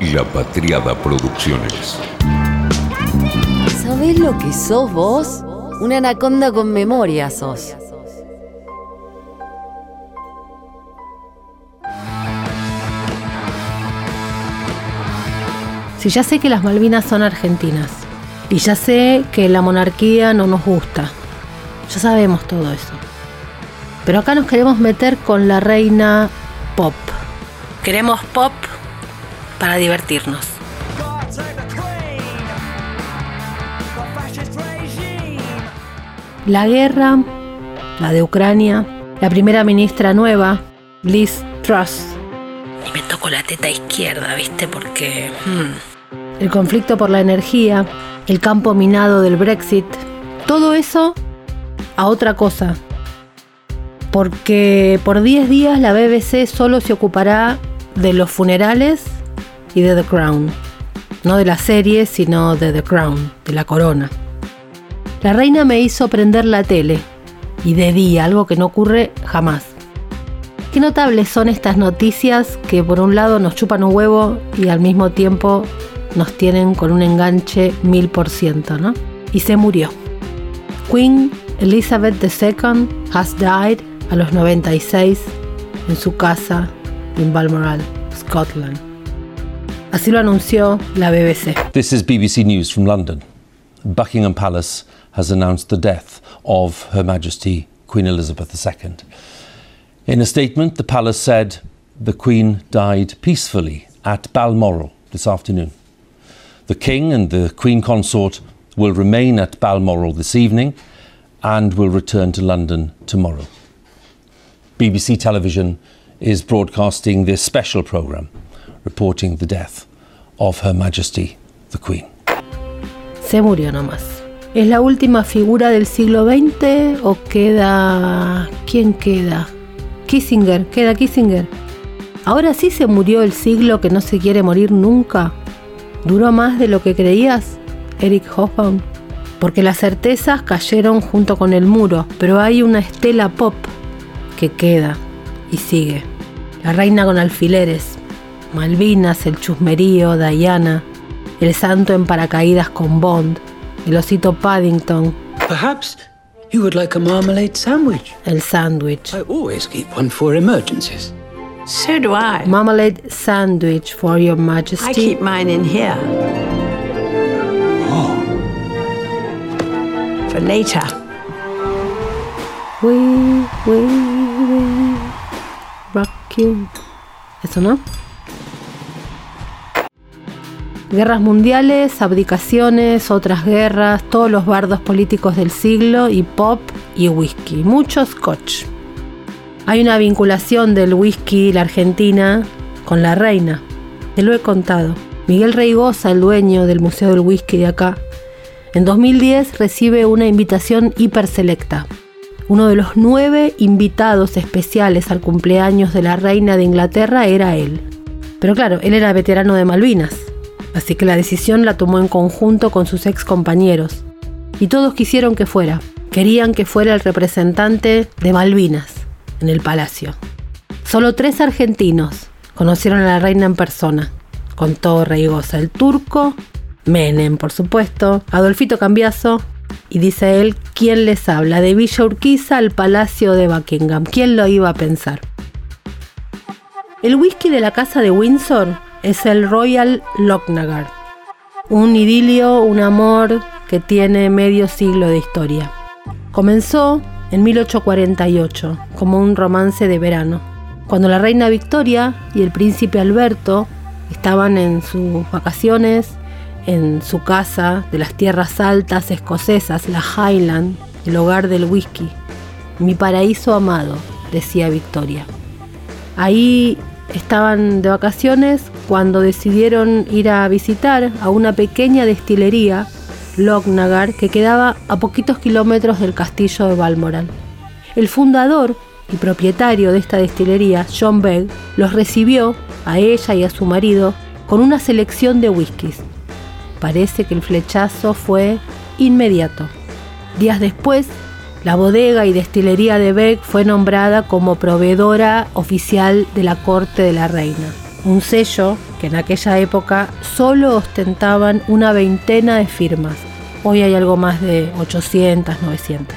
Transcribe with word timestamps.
y 0.00 0.10
La 0.10 0.24
Patriada 0.24 0.94
Producciones. 0.94 1.98
¿Sabés 3.82 4.18
lo 4.18 4.36
que 4.38 4.52
sos 4.52 4.92
vos? 4.92 5.42
Una 5.80 5.98
anaconda 5.98 6.52
con 6.52 6.72
memoria 6.72 7.30
sos. 7.30 7.74
Si 15.98 16.10
ya 16.10 16.22
sé 16.22 16.38
que 16.38 16.48
las 16.48 16.62
Malvinas 16.62 17.04
son 17.04 17.22
argentinas 17.22 17.90
y 18.50 18.58
ya 18.58 18.76
sé 18.76 19.24
que 19.32 19.48
la 19.48 19.62
monarquía 19.62 20.32
no 20.32 20.46
nos 20.46 20.64
gusta, 20.64 21.10
ya 21.92 21.98
sabemos 21.98 22.46
todo 22.46 22.72
eso. 22.72 22.92
Pero 24.04 24.20
acá 24.20 24.34
nos 24.36 24.46
queremos 24.46 24.78
meter 24.78 25.16
con 25.18 25.48
la 25.48 25.58
reina 25.58 26.30
pop. 26.76 26.94
Queremos 27.82 28.20
pop 28.32 28.52
para 29.58 29.76
divertirnos. 29.76 30.46
La 36.46 36.66
guerra, 36.66 37.18
la 38.00 38.12
de 38.12 38.22
Ucrania, 38.22 38.86
la 39.20 39.28
primera 39.28 39.64
ministra 39.64 40.14
nueva, 40.14 40.62
Liz 41.02 41.42
Truss. 41.62 42.06
Y 42.88 42.92
me 42.96 43.02
toco 43.02 43.28
la 43.28 43.42
teta 43.42 43.68
izquierda, 43.68 44.34
¿viste? 44.34 44.66
Porque... 44.66 45.30
hmm. 45.44 46.40
El 46.40 46.50
conflicto 46.50 46.96
por 46.96 47.10
la 47.10 47.20
energía, 47.20 47.84
el 48.28 48.40
campo 48.40 48.72
minado 48.72 49.20
del 49.22 49.36
Brexit, 49.36 49.84
todo 50.46 50.72
eso 50.72 51.12
a 51.96 52.06
otra 52.06 52.34
cosa. 52.34 52.76
Porque 54.12 55.00
por 55.04 55.20
10 55.20 55.50
días 55.50 55.80
la 55.80 55.92
BBC 55.92 56.46
solo 56.46 56.80
se 56.80 56.92
ocupará 56.92 57.58
de 57.96 58.12
los 58.12 58.30
funerales 58.30 59.17
de 59.80 59.94
The 59.94 60.04
Crown. 60.04 60.50
No 61.24 61.36
de 61.36 61.44
la 61.44 61.58
serie, 61.58 62.06
sino 62.06 62.56
de 62.56 62.72
The 62.72 62.82
Crown, 62.82 63.32
de 63.44 63.52
la 63.52 63.64
corona. 63.64 64.10
La 65.22 65.32
reina 65.32 65.64
me 65.64 65.80
hizo 65.80 66.08
prender 66.08 66.44
la 66.44 66.62
tele, 66.62 67.00
y 67.64 67.74
de 67.74 67.92
día, 67.92 68.24
algo 68.24 68.46
que 68.46 68.56
no 68.56 68.66
ocurre 68.66 69.12
jamás. 69.24 69.64
Qué 70.72 70.80
notables 70.80 71.28
son 71.28 71.48
estas 71.48 71.76
noticias 71.76 72.58
que 72.68 72.84
por 72.84 73.00
un 73.00 73.14
lado 73.14 73.38
nos 73.38 73.54
chupan 73.54 73.82
un 73.82 73.94
huevo 73.94 74.38
y 74.56 74.68
al 74.68 74.80
mismo 74.80 75.10
tiempo 75.10 75.64
nos 76.14 76.32
tienen 76.34 76.74
con 76.74 76.92
un 76.92 77.02
enganche 77.02 77.72
mil 77.82 78.08
por 78.08 78.28
ciento, 78.28 78.78
¿no? 78.78 78.94
Y 79.32 79.40
se 79.40 79.56
murió. 79.56 79.90
Queen 80.90 81.30
Elizabeth 81.60 82.22
II 82.22 82.88
has 83.12 83.36
died 83.38 83.80
a 84.10 84.16
los 84.16 84.32
96 84.32 85.20
en 85.88 85.96
su 85.96 86.16
casa 86.16 86.68
en 87.16 87.32
Balmoral, 87.32 87.80
Scotland. 88.16 88.87
Así 89.90 90.10
lo 90.12 90.18
anunció 90.18 90.78
la 90.96 91.10
BBC. 91.10 91.72
This 91.72 91.94
is 91.94 92.02
BBC 92.02 92.44
News 92.44 92.70
from 92.70 92.84
London. 92.84 93.22
Buckingham 93.86 94.34
Palace 94.34 94.84
has 95.12 95.30
announced 95.30 95.70
the 95.70 95.78
death 95.78 96.20
of 96.44 96.82
Her 96.92 97.02
Majesty 97.02 97.68
Queen 97.86 98.06
Elizabeth 98.06 98.54
II. 98.54 98.96
In 100.06 100.20
a 100.20 100.26
statement, 100.26 100.76
the 100.76 100.84
palace 100.84 101.18
said 101.18 101.60
the 101.98 102.12
Queen 102.12 102.62
died 102.70 103.14
peacefully 103.22 103.88
at 104.04 104.30
Balmoral 104.34 104.92
this 105.10 105.26
afternoon. 105.26 105.70
The 106.66 106.74
King 106.74 107.14
and 107.14 107.30
the 107.30 107.50
Queen 107.56 107.80
Consort 107.80 108.40
will 108.76 108.92
remain 108.92 109.38
at 109.38 109.58
Balmoral 109.58 110.12
this 110.12 110.34
evening 110.34 110.74
and 111.42 111.72
will 111.74 111.88
return 111.88 112.32
to 112.32 112.42
London 112.42 112.92
tomorrow. 113.06 113.46
BBC 114.78 115.18
Television 115.18 115.78
is 116.20 116.42
broadcasting 116.42 117.24
this 117.24 117.40
special 117.40 117.82
programme 117.82 118.28
reporting 118.88 119.36
the 119.36 119.46
death 119.46 119.84
of 120.38 120.64
Her 120.64 120.72
Majesty 120.72 121.36
the 121.70 121.78
Queen. 121.78 122.06
Se 123.22 123.42
murió 123.42 123.70
nomás. 123.70 124.22
¿Es 124.54 124.66
la 124.66 124.80
última 124.80 125.24
figura 125.24 125.68
del 125.68 125.84
siglo 125.84 126.24
XX 126.24 127.02
o 127.02 127.18
queda... 127.28 128.48
¿Quién 128.66 128.94
queda? 128.94 129.46
Kissinger, 130.06 130.64
queda 130.70 130.94
Kissinger. 130.94 131.46
Ahora 132.24 132.54
sí 132.54 132.70
se 132.70 132.86
murió 132.86 133.22
el 133.22 133.32
siglo 133.32 133.82
que 133.82 133.90
no 133.90 134.00
se 134.00 134.18
quiere 134.18 134.42
morir 134.42 134.72
nunca. 134.72 135.32
¿Duró 136.04 136.32
más 136.32 136.58
de 136.58 136.68
lo 136.68 136.82
que 136.82 136.94
creías, 136.94 137.58
Eric 138.00 138.26
Hobsbawm? 138.26 138.80
Porque 139.38 139.62
las 139.62 139.78
certezas 139.78 140.42
cayeron 140.42 141.02
junto 141.02 141.36
con 141.36 141.52
el 141.52 141.66
muro, 141.66 142.06
pero 142.18 142.40
hay 142.40 142.62
una 142.62 142.78
estela 142.78 143.28
pop 143.28 143.54
que 144.40 144.50
queda 144.50 144.96
y 145.52 145.58
sigue. 145.58 146.02
La 146.64 146.72
reina 146.72 147.04
con 147.04 147.18
alfileres, 147.18 147.97
Malvinas, 148.54 149.26
el 149.26 149.36
chusmerío, 149.38 150.16
Diana, 150.16 150.82
el 151.40 151.54
santo 151.54 151.92
en 151.94 152.06
paracaídas 152.06 152.70
con 152.70 153.00
Bond, 153.00 153.38
el 153.86 153.96
osito 153.96 154.32
Paddington, 154.32 155.14
Perhaps 155.48 155.96
you 156.50 156.60
would 156.60 156.74
like 156.74 156.94
a 156.96 156.98
marmalade 157.00 157.56
sandwich. 157.56 158.14
el 158.26 158.40
sándwich. 158.42 159.14
I 159.14 159.20
always 159.22 159.66
keep 159.66 159.86
one 159.96 160.10
for 160.10 160.34
emergencies. 160.34 161.12
So 161.66 161.98
do 161.98 162.14
I. 162.14 162.44
Marmalade 162.46 163.10
sandwich 163.10 163.92
for 163.94 164.18
your 164.18 164.36
I 164.36 164.40
majesty. 164.40 164.94
keep 164.94 165.20
mine 165.20 165.48
in 165.50 165.64
here. 165.64 165.96
For 170.30 170.40
later. 170.40 170.82
We, 172.82 172.94
we, 173.66 173.78
we 174.48 174.96
rock 175.94 176.10
you. 176.36 176.68
Eso, 177.42 177.60
¿no? 177.60 177.78
Guerras 180.90 181.20
mundiales, 181.20 182.00
abdicaciones, 182.00 183.10
otras 183.10 183.44
guerras, 183.44 184.02
todos 184.08 184.30
los 184.30 184.46
bardos 184.46 184.80
políticos 184.80 185.36
del 185.36 185.50
siglo 185.50 186.08
y 186.08 186.22
pop 186.22 186.60
y 186.96 187.08
whisky. 187.08 187.56
Mucho 187.56 188.06
scotch. 188.06 188.64
Hay 189.66 189.82
una 189.82 189.98
vinculación 189.98 190.74
del 190.74 190.94
whisky 190.94 191.52
la 191.52 191.60
Argentina 191.60 192.42
con 192.86 193.02
la 193.02 193.14
reina. 193.14 193.60
Te 194.16 194.22
lo 194.22 194.32
he 194.32 194.38
contado. 194.38 194.94
Miguel 195.26 195.52
Reigosa, 195.52 196.10
el 196.10 196.22
dueño 196.22 196.64
del 196.64 196.80
Museo 196.80 197.10
del 197.10 197.20
Whisky 197.20 197.58
de 197.58 197.66
acá, 197.66 197.98
en 198.72 198.86
2010 198.86 199.58
recibe 199.58 200.06
una 200.06 200.26
invitación 200.26 200.94
hiperselecta. 200.96 201.86
Uno 202.48 202.66
de 202.66 202.76
los 202.76 202.96
nueve 202.96 203.54
invitados 203.58 204.38
especiales 204.38 205.10
al 205.10 205.20
cumpleaños 205.20 205.92
de 205.92 206.00
la 206.00 206.16
reina 206.16 206.56
de 206.56 206.62
Inglaterra 206.62 207.26
era 207.26 207.56
él. 207.56 207.82
Pero 208.40 208.54
claro, 208.54 208.78
él 208.82 208.94
era 208.94 209.12
veterano 209.12 209.54
de 209.54 209.66
Malvinas, 209.66 210.27
así 210.78 210.94
que 210.94 211.04
la 211.04 211.16
decisión 211.16 211.64
la 211.64 211.76
tomó 211.76 211.98
en 211.98 212.08
conjunto 212.08 212.70
con 212.70 212.86
sus 212.86 213.04
ex 213.06 213.24
compañeros. 213.24 214.04
Y 214.60 214.68
todos 214.68 214.94
quisieron 214.94 215.34
que 215.34 215.44
fuera. 215.44 215.80
Querían 216.10 216.54
que 216.54 216.64
fuera 216.64 216.94
el 216.94 217.00
representante 217.00 218.08
de 218.20 218.32
Malvinas 218.32 218.94
en 219.40 219.50
el 219.50 219.60
palacio. 219.60 220.14
Solo 220.84 221.14
tres 221.14 221.40
argentinos 221.40 222.28
conocieron 222.54 223.00
a 223.00 223.06
la 223.06 223.18
reina 223.18 223.44
en 223.44 223.54
persona. 223.54 224.10
Contó 224.54 225.04
Reigosa, 225.04 225.58
el 225.58 225.68
turco, 225.68 226.34
Menem, 226.86 227.36
por 227.36 227.52
supuesto, 227.52 228.24
Adolfito 228.30 228.78
Cambiaso 228.78 229.42
y 229.90 229.98
dice 229.98 230.40
él, 230.40 230.56
¿quién 230.74 231.04
les 231.04 231.28
habla? 231.28 231.60
De 231.60 231.74
Villa 231.74 232.04
Urquiza 232.04 232.56
al 232.56 232.70
Palacio 232.70 233.34
de 233.34 233.48
Buckingham. 233.48 234.04
¿Quién 234.04 234.36
lo 234.36 234.46
iba 234.46 234.68
a 234.70 234.74
pensar? 234.74 235.20
El 237.02 237.16
whisky 237.16 237.48
de 237.50 237.60
la 237.60 237.72
casa 237.72 238.00
de 238.00 238.10
Windsor 238.10 238.87
es 239.02 239.26
el 239.26 239.48
Royal 239.48 240.02
Lochnagar. 240.18 240.86
Un 241.68 241.96
idilio, 241.96 242.62
un 242.62 242.80
amor 242.80 243.40
que 243.68 243.80
tiene 243.80 244.30
medio 244.30 244.68
siglo 244.68 245.08
de 245.08 245.18
historia. 245.18 245.70
Comenzó 246.32 247.02
en 247.30 247.42
1848 247.42 248.78
como 248.96 249.18
un 249.18 249.36
romance 249.36 249.86
de 249.88 249.98
verano, 249.98 250.40
cuando 250.86 251.08
la 251.08 251.18
reina 251.18 251.48
Victoria 251.48 252.14
y 252.34 252.42
el 252.42 252.50
príncipe 252.50 252.98
Alberto 253.00 253.66
estaban 254.10 254.56
en 254.56 254.82
sus 254.82 255.30
vacaciones 255.30 256.18
en 256.68 257.00
su 257.00 257.22
casa 257.22 257.86
de 257.90 257.96
las 257.96 258.12
tierras 258.12 258.60
altas 258.60 259.10
escocesas, 259.10 259.88
la 259.88 260.02
Highland, 260.02 260.76
el 261.06 261.16
hogar 261.16 261.48
del 261.48 261.64
whisky. 261.64 262.10
Mi 262.78 262.94
paraíso 262.94 263.54
amado, 263.54 263.96
decía 264.32 264.68
Victoria. 264.68 265.24
Ahí 266.18 266.76
estaban 267.14 267.80
de 267.80 267.88
vacaciones 267.88 268.64
cuando 268.88 269.20
decidieron 269.20 270.06
ir 270.10 270.30
a 270.30 270.48
visitar 270.48 271.12
a 271.20 271.28
una 271.28 271.52
pequeña 271.52 272.06
destilería, 272.06 272.86
Lochnagar, 273.36 274.14
que 274.14 274.30
quedaba 274.30 274.76
a 274.88 274.96
poquitos 274.96 275.38
kilómetros 275.38 276.00
del 276.00 276.14
castillo 276.14 276.66
de 276.66 276.74
Balmoral. 276.74 277.28
El 277.94 278.08
fundador 278.08 278.74
y 279.12 279.16
propietario 279.16 279.92
de 279.92 279.98
esta 279.98 280.16
destilería, 280.16 280.86
John 280.88 281.20
Begg, 281.20 281.48
los 281.76 281.92
recibió, 281.92 282.56
a 282.86 282.98
ella 282.98 283.34
y 283.34 283.44
a 283.44 283.50
su 283.50 283.66
marido, 283.66 284.14
con 284.46 284.60
una 284.60 284.78
selección 284.78 285.42
de 285.42 285.50
whiskies. 285.50 285.98
Parece 286.80 287.24
que 287.24 287.34
el 287.34 287.42
flechazo 287.42 288.14
fue 288.14 288.58
inmediato. 288.96 289.68
Días 290.38 290.60
después, 290.60 291.06
la 291.62 291.74
bodega 291.74 292.24
y 292.24 292.32
destilería 292.32 292.98
de 292.98 293.12
Beck 293.12 293.42
fue 293.42 293.66
nombrada 293.66 294.22
como 294.22 294.54
proveedora 294.54 295.48
oficial 295.52 296.26
de 296.34 296.42
la 296.42 296.56
corte 296.56 297.02
de 297.02 297.12
la 297.12 297.28
reina. 297.28 297.68
Un 298.08 298.22
sello 298.22 298.76
que 299.00 299.08
en 299.08 299.16
aquella 299.16 299.58
época 299.58 300.08
solo 300.22 300.76
ostentaban 300.76 301.62
una 301.68 301.92
veintena 301.92 302.56
de 302.56 302.66
firmas. 302.66 303.16
Hoy 303.64 303.82
hay 303.82 303.94
algo 303.94 304.16
más 304.16 304.40
de 304.40 304.72
800, 304.78 305.62
900. 305.62 306.16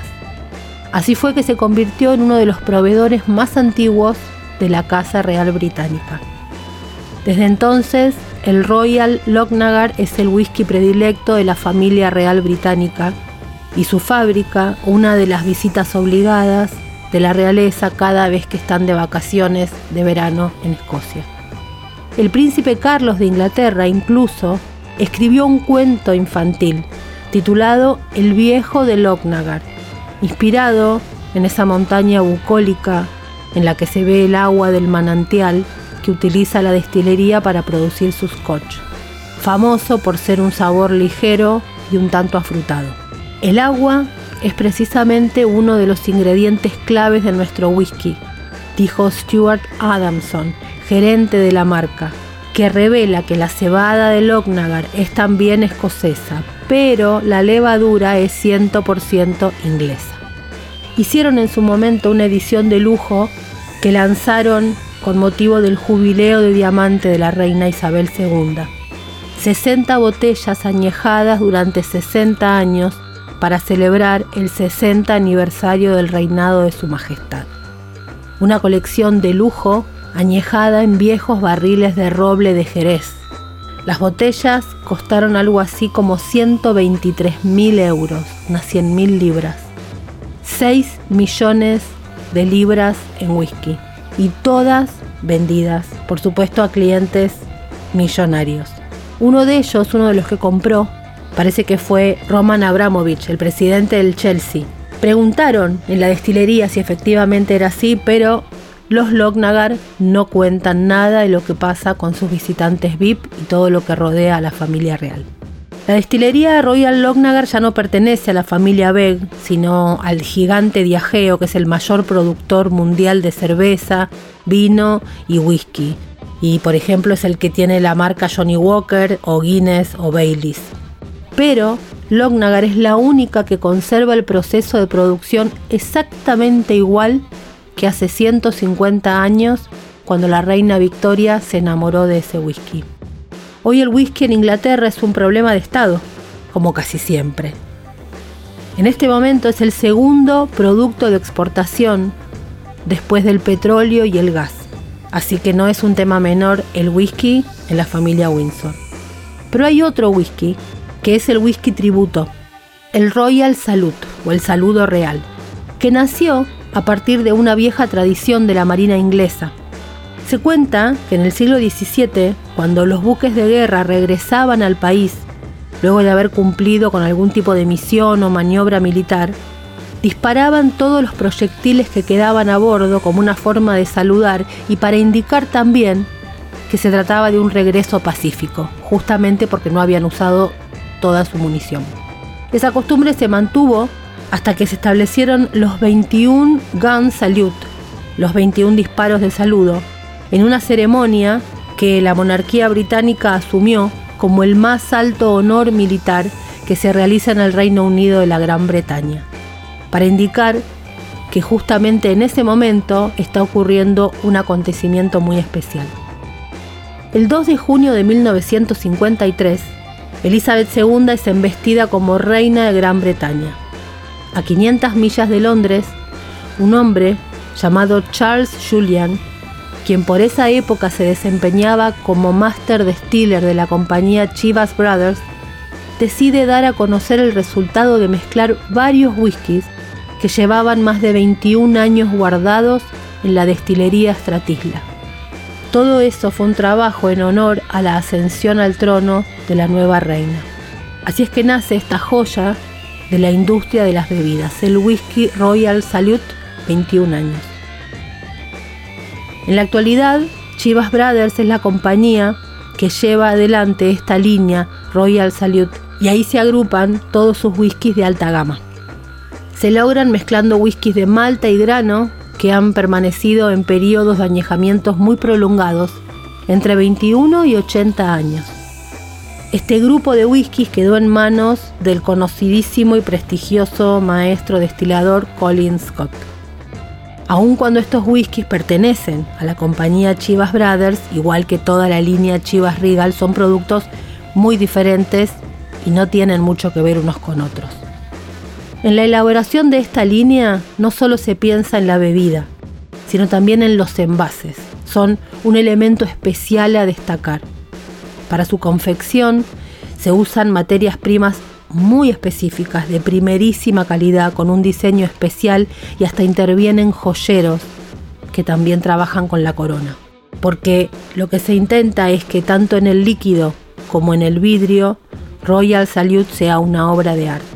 Así 0.94 1.16
fue 1.16 1.34
que 1.34 1.44
se 1.44 1.58
convirtió 1.58 2.14
en 2.14 2.22
uno 2.22 2.36
de 2.36 2.46
los 2.46 2.62
proveedores 2.62 3.28
más 3.28 3.58
antiguos 3.58 4.18
de 4.60 4.70
la 4.70 4.88
Casa 4.88 5.22
Real 5.22 5.52
Británica. 5.52 6.22
Desde 7.26 7.46
entonces, 7.46 8.16
el 8.44 8.64
Royal 8.64 9.22
Lochnagar 9.26 9.94
es 9.98 10.18
el 10.18 10.30
whisky 10.30 10.64
predilecto 10.64 11.36
de 11.36 11.44
la 11.44 11.56
familia 11.56 12.10
real 12.10 12.42
británica 12.42 13.14
y 13.76 13.84
su 13.84 14.00
fábrica 14.00 14.78
una 14.86 15.16
de 15.16 15.28
las 15.28 15.46
visitas 15.46 15.96
obligadas 15.96 16.72
de 17.12 17.20
la 17.20 17.34
realeza 17.34 17.92
cada 17.92 18.30
vez 18.30 18.48
que 18.48 18.58
están 18.58 18.86
de 18.86 18.94
vacaciones 18.94 19.72
de 19.92 20.04
verano 20.04 20.52
en 20.64 20.74
Escocia. 20.74 21.24
El 22.18 22.30
príncipe 22.30 22.78
Carlos 22.78 23.20
de 23.20 23.26
Inglaterra 23.26 23.88
incluso 23.88 24.60
escribió 25.00 25.46
un 25.46 25.60
cuento 25.60 26.14
infantil 26.14 26.84
titulado 27.32 28.00
El 28.14 28.34
viejo 28.34 28.86
de 28.86 28.98
Lochnagar, 28.98 29.62
inspirado 30.22 31.02
en 31.34 31.46
esa 31.46 31.66
montaña 31.66 32.20
bucólica 32.22 33.08
en 33.56 33.64
la 33.64 33.76
que 33.76 33.86
se 33.86 34.04
ve 34.04 34.26
el 34.26 34.36
agua 34.36 34.72
del 34.72 34.88
manantial 34.88 35.64
que 36.04 36.12
utiliza 36.12 36.62
la 36.62 36.74
destilería 36.74 37.42
para 37.42 37.62
producir 37.62 38.12
sus 38.12 38.32
scotch, 38.32 38.78
famoso 39.40 40.00
por 40.00 40.18
ser 40.18 40.42
un 40.42 40.52
sabor 40.52 40.92
ligero 40.92 41.62
y 41.92 41.98
un 41.98 42.10
tanto 42.10 42.38
afrutado. 42.38 42.90
El 43.42 43.60
agua 43.60 44.06
es 44.44 44.54
precisamente 44.54 45.46
uno 45.46 45.78
de 45.78 45.88
los 45.88 46.08
ingredientes 46.10 46.74
claves 46.86 47.24
de 47.24 47.32
nuestro 47.32 47.70
whisky, 47.70 48.18
dijo 48.78 49.10
Stuart 49.12 49.62
Adamson, 49.80 50.54
gerente 50.88 51.38
de 51.38 51.52
la 51.52 51.66
marca, 51.66 52.12
que 52.54 52.70
revela 52.70 53.24
que 53.24 53.36
la 53.36 53.48
cebada 53.48 54.10
de 54.10 54.22
Lochnagar 54.22 54.86
es 54.94 55.12
también 55.14 55.64
escocesa, 55.64 56.44
pero 56.68 57.22
la 57.22 57.44
levadura 57.44 58.18
es 58.18 58.34
100% 58.44 59.52
inglesa. 59.64 60.16
Hicieron 60.98 61.40
en 61.40 61.48
su 61.48 61.62
momento 61.62 62.12
una 62.12 62.26
edición 62.26 62.70
de 62.70 62.80
lujo 62.80 63.30
que 63.82 63.92
lanzaron 63.92 64.76
con 65.04 65.18
motivo 65.18 65.62
del 65.62 65.76
jubileo 65.76 66.42
de 66.42 66.54
diamante 66.54 67.10
de 67.10 67.18
la 67.18 67.32
reina 67.32 67.68
Isabel 67.68 68.10
II. 68.18 68.58
60 69.40 69.98
botellas 69.98 70.66
añejadas 70.66 71.40
durante 71.40 71.82
60 71.82 72.58
años 72.58 72.94
para 73.40 73.60
celebrar 73.60 74.26
el 74.36 74.50
60 74.50 75.16
aniversario 75.16 75.96
del 75.96 76.10
reinado 76.10 76.62
de 76.62 76.72
Su 76.72 76.88
Majestad. 76.88 77.46
Una 78.42 78.60
colección 78.60 79.22
de 79.22 79.36
lujo 79.36 79.86
añejada 80.16 80.82
en 80.82 80.98
viejos 80.98 81.42
barriles 81.42 81.96
de 81.96 82.10
roble 82.10 82.56
de 82.56 82.66
Jerez. 82.66 83.14
Las 83.86 84.00
botellas 84.00 84.66
costaron 84.84 85.36
algo 85.36 85.60
así 85.60 85.90
como 85.90 86.18
123 86.18 87.46
mil 87.46 87.78
euros, 87.78 88.24
unas 88.50 88.66
100 88.66 88.96
mil 88.96 89.20
libras. 89.20 89.58
6 90.44 90.88
millones 91.10 91.84
de 92.34 92.48
libras 92.48 92.98
en 93.20 93.30
whisky 93.30 93.78
y 94.18 94.30
todas 94.42 94.90
vendidas, 95.22 95.86
por 96.08 96.20
supuesto, 96.20 96.64
a 96.64 96.72
clientes 96.72 97.34
millonarios. 97.94 98.72
Uno 99.20 99.46
de 99.46 99.58
ellos, 99.58 99.94
uno 99.94 100.08
de 100.08 100.16
los 100.16 100.28
que 100.28 100.38
compró, 100.38 100.88
parece 101.36 101.64
que 101.64 101.78
fue 101.78 102.18
Roman 102.28 102.64
Abramovich, 102.64 103.30
el 103.30 103.38
presidente 103.38 103.98
del 103.98 104.16
Chelsea. 104.16 104.66
Preguntaron 105.02 105.82
en 105.88 106.00
la 106.00 106.08
destilería 106.08 106.70
si 106.70 106.80
efectivamente 106.80 107.56
era 107.56 107.68
así, 107.68 108.00
pero 108.06 108.44
los 108.88 109.12
Lochnagar 109.12 109.78
no 109.98 110.28
cuentan 110.28 110.88
nada 110.88 111.22
de 111.22 111.30
lo 111.30 111.44
que 111.44 111.56
pasa 111.56 111.96
con 111.96 112.14
sus 112.14 112.30
visitantes 112.30 113.00
VIP 113.00 113.26
y 113.42 113.46
todo 113.46 113.72
lo 113.72 113.84
que 113.84 113.96
rodea 113.96 114.38
a 114.38 114.42
la 114.42 114.52
familia 114.52 114.98
real. 114.98 115.26
La 115.88 115.96
destilería 115.96 116.62
Royal 116.62 117.02
Lochnagar 117.02 117.46
ya 117.46 117.60
no 117.60 117.74
pertenece 117.74 118.30
a 118.30 118.36
la 118.36 118.44
familia 118.44 118.92
Beg, 118.92 119.20
sino 119.44 120.00
al 120.04 120.22
gigante 120.22 120.84
Diageo, 120.84 121.40
que 121.40 121.46
es 121.46 121.56
el 121.56 121.66
mayor 121.66 122.04
productor 122.04 122.70
mundial 122.70 123.24
de 123.24 123.32
cerveza, 123.32 124.10
vino 124.46 125.02
y 125.28 125.40
whisky. 125.40 125.96
Y 126.42 126.60
por 126.60 126.76
ejemplo 126.76 127.16
es 127.16 127.24
el 127.24 127.40
que 127.40 127.50
tiene 127.50 127.80
la 127.80 127.96
marca 127.96 128.30
Johnny 128.30 128.56
Walker 128.56 129.18
o 129.24 129.42
Guinness 129.42 129.96
o 129.98 130.12
Baileys. 130.12 130.62
Pero 131.36 131.80
Lochnagar 132.12 132.66
es 132.66 132.76
la 132.76 132.98
única 132.98 133.46
que 133.46 133.58
conserva 133.58 134.14
el 134.16 134.26
proceso 134.26 134.78
de 134.78 134.86
producción 134.86 135.50
exactamente 135.70 136.76
igual 136.76 137.22
que 137.78 137.88
hace 137.88 138.10
150 138.10 139.24
años 139.24 139.70
cuando 140.04 140.28
la 140.28 140.42
reina 140.42 140.78
Victoria 140.78 141.40
se 141.40 141.60
enamoró 141.60 142.08
de 142.08 142.18
ese 142.18 142.38
whisky. 142.38 142.84
Hoy 143.64 143.80
el 143.80 143.88
whisky 143.88 144.26
en 144.26 144.34
Inglaterra 144.34 144.90
es 144.90 145.02
un 145.04 145.14
problema 145.14 145.54
de 145.54 145.60
Estado, 145.60 146.02
como 146.52 146.74
casi 146.74 146.98
siempre. 146.98 147.54
En 148.78 148.88
este 148.88 149.08
momento 149.08 149.48
es 149.48 149.62
el 149.62 149.72
segundo 149.72 150.50
producto 150.58 151.10
de 151.10 151.16
exportación 151.16 152.12
después 152.86 153.24
del 153.24 153.40
petróleo 153.40 154.04
y 154.04 154.18
el 154.18 154.34
gas, 154.34 154.52
así 155.12 155.38
que 155.38 155.54
no 155.54 155.70
es 155.70 155.82
un 155.82 155.96
tema 155.96 156.20
menor 156.20 156.66
el 156.74 156.90
whisky 156.90 157.46
en 157.70 157.78
la 157.78 157.86
familia 157.86 158.30
Windsor. 158.30 158.76
Pero 159.50 159.66
hay 159.66 159.82
otro 159.82 160.10
whisky, 160.10 160.58
que 161.02 161.16
es 161.16 161.30
el 161.30 161.38
whisky 161.38 161.72
tributo, 161.72 162.28
el 162.94 163.12
Royal 163.12 163.56
Salute 163.56 164.08
o 164.26 164.32
el 164.32 164.40
Saludo 164.40 164.86
Real, 164.86 165.22
que 165.80 165.92
nació 165.92 166.46
a 166.74 166.86
partir 166.86 167.24
de 167.24 167.34
una 167.34 167.56
vieja 167.56 167.88
tradición 167.88 168.48
de 168.48 168.54
la 168.54 168.66
Marina 168.66 168.98
inglesa. 168.98 169.52
Se 170.28 170.38
cuenta 170.38 170.96
que 171.10 171.16
en 171.16 171.22
el 171.22 171.32
siglo 171.32 171.58
XVII, 171.58 172.36
cuando 172.56 172.86
los 172.86 173.02
buques 173.02 173.36
de 173.36 173.48
guerra 173.48 173.84
regresaban 173.84 174.62
al 174.62 174.76
país, 174.76 175.14
luego 175.82 176.04
de 176.04 176.12
haber 176.12 176.30
cumplido 176.30 176.92
con 176.92 177.04
algún 177.04 177.32
tipo 177.32 177.54
de 177.54 177.66
misión 177.66 178.24
o 178.24 178.30
maniobra 178.30 178.80
militar, 178.80 179.32
disparaban 180.02 180.72
todos 180.72 181.02
los 181.02 181.14
proyectiles 181.14 181.90
que 181.90 182.04
quedaban 182.04 182.50
a 182.50 182.58
bordo 182.58 183.02
como 183.02 183.20
una 183.20 183.36
forma 183.36 183.76
de 183.76 183.86
saludar 183.86 184.46
y 184.70 184.78
para 184.78 184.98
indicar 184.98 185.46
también 185.46 186.06
que 186.70 186.78
se 186.78 186.90
trataba 186.90 187.32
de 187.32 187.40
un 187.40 187.50
regreso 187.50 188.00
pacífico, 188.00 188.70
justamente 188.84 189.48
porque 189.48 189.70
no 189.70 189.82
habían 189.82 190.06
usado 190.06 190.54
toda 191.02 191.26
su 191.26 191.38
munición. 191.38 191.84
Esa 192.54 192.72
costumbre 192.72 193.14
se 193.14 193.28
mantuvo 193.28 193.90
hasta 194.32 194.56
que 194.56 194.66
se 194.66 194.76
establecieron 194.76 195.50
los 195.52 195.80
21 195.82 196.62
gun 196.74 197.12
salute, 197.12 197.68
los 198.18 198.34
21 198.34 198.78
disparos 198.78 199.20
de 199.20 199.32
saludo, 199.32 199.82
en 200.32 200.44
una 200.44 200.62
ceremonia 200.62 201.42
que 201.78 202.02
la 202.02 202.16
monarquía 202.16 202.70
británica 202.70 203.36
asumió 203.36 203.92
como 204.18 204.44
el 204.44 204.56
más 204.56 204.94
alto 204.94 205.34
honor 205.34 205.72
militar 205.72 206.26
que 206.66 206.76
se 206.76 206.94
realiza 206.94 207.32
en 207.32 207.42
el 207.42 207.54
Reino 207.54 207.84
Unido 207.84 208.20
de 208.20 208.28
la 208.28 208.40
Gran 208.40 208.68
Bretaña, 208.68 209.24
para 209.90 210.06
indicar 210.06 210.58
que 211.32 211.42
justamente 211.42 212.12
en 212.12 212.22
ese 212.22 212.44
momento 212.44 213.12
está 213.18 213.42
ocurriendo 213.42 214.12
un 214.24 214.36
acontecimiento 214.36 215.22
muy 215.22 215.38
especial. 215.38 215.88
El 217.14 217.28
2 217.28 217.48
de 217.48 217.58
junio 217.58 217.94
de 217.94 218.04
1953, 218.04 219.62
Elizabeth 220.24 220.76
II 220.76 221.08
es 221.12 221.28
embestida 221.28 221.88
como 221.88 222.18
reina 222.18 222.72
de 222.72 222.78
Gran 222.78 223.02
Bretaña. 223.02 223.56
A 224.34 224.44
500 224.44 224.96
millas 224.96 225.30
de 225.30 225.40
Londres, 225.40 225.86
un 226.60 226.74
hombre 226.74 227.18
llamado 227.56 228.02
Charles 228.12 228.52
Julian 228.70 229.20
quien 229.86 230.04
por 230.04 230.22
esa 230.22 230.50
época 230.50 230.90
se 230.90 231.04
desempeñaba 231.04 231.94
como 232.04 232.34
Master 232.34 232.86
Distiller 232.86 233.44
de 233.44 233.54
la 233.54 233.68
compañía 233.68 234.34
Chivas 234.34 234.76
Brothers, 234.78 235.20
decide 236.00 236.46
dar 236.46 236.66
a 236.66 236.74
conocer 236.74 237.20
el 237.20 237.34
resultado 237.34 238.00
de 238.00 238.08
mezclar 238.08 238.58
varios 238.70 239.14
whiskies 239.18 239.66
que 240.22 240.28
llevaban 240.28 240.82
más 240.82 241.02
de 241.02 241.14
21 241.14 241.80
años 241.80 242.12
guardados 242.12 242.84
en 243.24 243.36
la 243.36 243.46
destilería 243.46 244.14
Stratisla. 244.14 244.91
Todo 245.72 246.02
eso 246.02 246.32
fue 246.32 246.48
un 246.48 246.54
trabajo 246.54 247.10
en 247.10 247.22
honor 247.22 247.62
a 247.70 247.82
la 247.82 247.96
ascensión 247.96 248.60
al 248.60 248.76
trono 248.76 249.24
de 249.48 249.56
la 249.56 249.70
nueva 249.70 250.02
reina. 250.02 250.38
Así 251.06 251.24
es 251.24 251.30
que 251.30 251.46
nace 251.46 251.76
esta 251.76 251.98
joya 251.98 252.58
de 253.10 253.18
la 253.20 253.32
industria 253.32 253.86
de 253.86 253.94
las 253.94 254.10
bebidas, 254.10 254.64
el 254.64 254.78
whisky 254.78 255.30
Royal 255.30 255.82
Salute 255.82 256.24
21 256.68 257.16
años. 257.16 257.42
En 259.48 259.56
la 259.56 259.62
actualidad, 259.62 260.20
Chivas 260.58 260.92
Brothers 260.92 261.40
es 261.40 261.46
la 261.46 261.60
compañía 261.60 262.36
que 262.78 262.90
lleva 262.90 263.30
adelante 263.30 263.92
esta 263.92 264.18
línea 264.18 264.68
Royal 264.94 265.32
Salute 265.32 265.78
y 266.02 266.10
ahí 266.10 266.26
se 266.26 266.38
agrupan 266.38 267.02
todos 267.12 267.38
sus 267.38 267.58
whiskies 267.58 267.96
de 267.96 268.04
alta 268.04 268.30
gama. 268.30 268.60
Se 269.56 269.72
logran 269.72 270.12
mezclando 270.12 270.58
whiskies 270.58 270.96
de 270.96 271.06
malta 271.06 271.48
y 271.48 271.58
grano 271.58 272.12
que 272.42 272.52
han 272.52 272.74
permanecido 272.74 273.52
en 273.52 273.64
periodos 273.64 274.18
de 274.18 274.24
añejamientos 274.24 274.98
muy 274.98 275.16
prolongados, 275.16 275.92
entre 276.48 276.76
21 276.76 277.46
y 277.46 277.56
80 277.56 278.16
años. 278.16 278.44
Este 279.52 279.80
grupo 279.80 280.16
de 280.16 280.26
whiskies 280.26 280.70
quedó 280.70 280.98
en 280.98 281.08
manos 281.08 281.60
del 281.82 282.02
conocidísimo 282.02 282.96
y 282.96 283.02
prestigioso 283.02 284.02
maestro 284.02 284.58
destilador 284.58 285.28
Colin 285.38 285.78
Scott. 285.78 286.10
Aun 287.28 287.56
cuando 287.56 287.80
estos 287.80 288.08
whiskies 288.08 288.48
pertenecen 288.48 289.28
a 289.38 289.46
la 289.46 289.54
compañía 289.54 290.16
Chivas 290.16 290.52
Brothers, 290.52 291.00
igual 291.14 291.46
que 291.46 291.60
toda 291.60 291.90
la 291.90 292.02
línea 292.02 292.42
Chivas 292.42 292.80
Regal, 292.80 293.14
son 293.14 293.36
productos 293.36 293.84
muy 294.34 294.58
diferentes 294.58 295.30
y 295.86 295.92
no 295.92 296.08
tienen 296.08 296.42
mucho 296.42 296.74
que 296.74 296.82
ver 296.82 296.98
unos 296.98 297.20
con 297.20 297.40
otros. 297.40 297.81
En 298.84 298.96
la 298.96 299.04
elaboración 299.04 299.70
de 299.70 299.78
esta 299.78 300.06
línea 300.06 300.60
no 300.80 300.90
solo 300.90 301.20
se 301.20 301.36
piensa 301.36 301.78
en 301.78 301.86
la 301.86 302.00
bebida, 302.00 302.46
sino 303.08 303.28
también 303.28 303.62
en 303.62 303.78
los 303.78 304.00
envases. 304.00 304.58
Son 304.86 305.20
un 305.44 305.56
elemento 305.56 306.04
especial 306.04 306.76
a 306.76 306.88
destacar. 306.88 307.42
Para 308.28 308.44
su 308.44 308.58
confección 308.58 309.46
se 310.00 310.12
usan 310.12 310.50
materias 310.50 310.98
primas 310.98 311.38
muy 311.70 312.10
específicas, 312.10 312.90
de 312.90 313.00
primerísima 313.00 313.86
calidad, 313.86 314.34
con 314.34 314.50
un 314.50 314.64
diseño 314.64 315.06
especial 315.06 315.68
y 316.00 316.06
hasta 316.06 316.24
intervienen 316.24 316.92
joyeros 316.92 317.62
que 318.32 318.44
también 318.44 318.82
trabajan 318.82 319.28
con 319.28 319.44
la 319.44 319.54
corona. 319.54 319.96
Porque 320.40 320.90
lo 321.16 321.28
que 321.28 321.38
se 321.38 321.54
intenta 321.54 322.10
es 322.10 322.26
que 322.26 322.42
tanto 322.42 322.78
en 322.78 322.88
el 322.88 323.06
líquido 323.06 323.54
como 323.92 324.16
en 324.16 324.24
el 324.24 324.40
vidrio, 324.40 324.98
Royal 325.44 325.86
Salute 325.86 326.34
sea 326.34 326.58
una 326.58 326.92
obra 326.92 327.16
de 327.16 327.30
arte. 327.30 327.51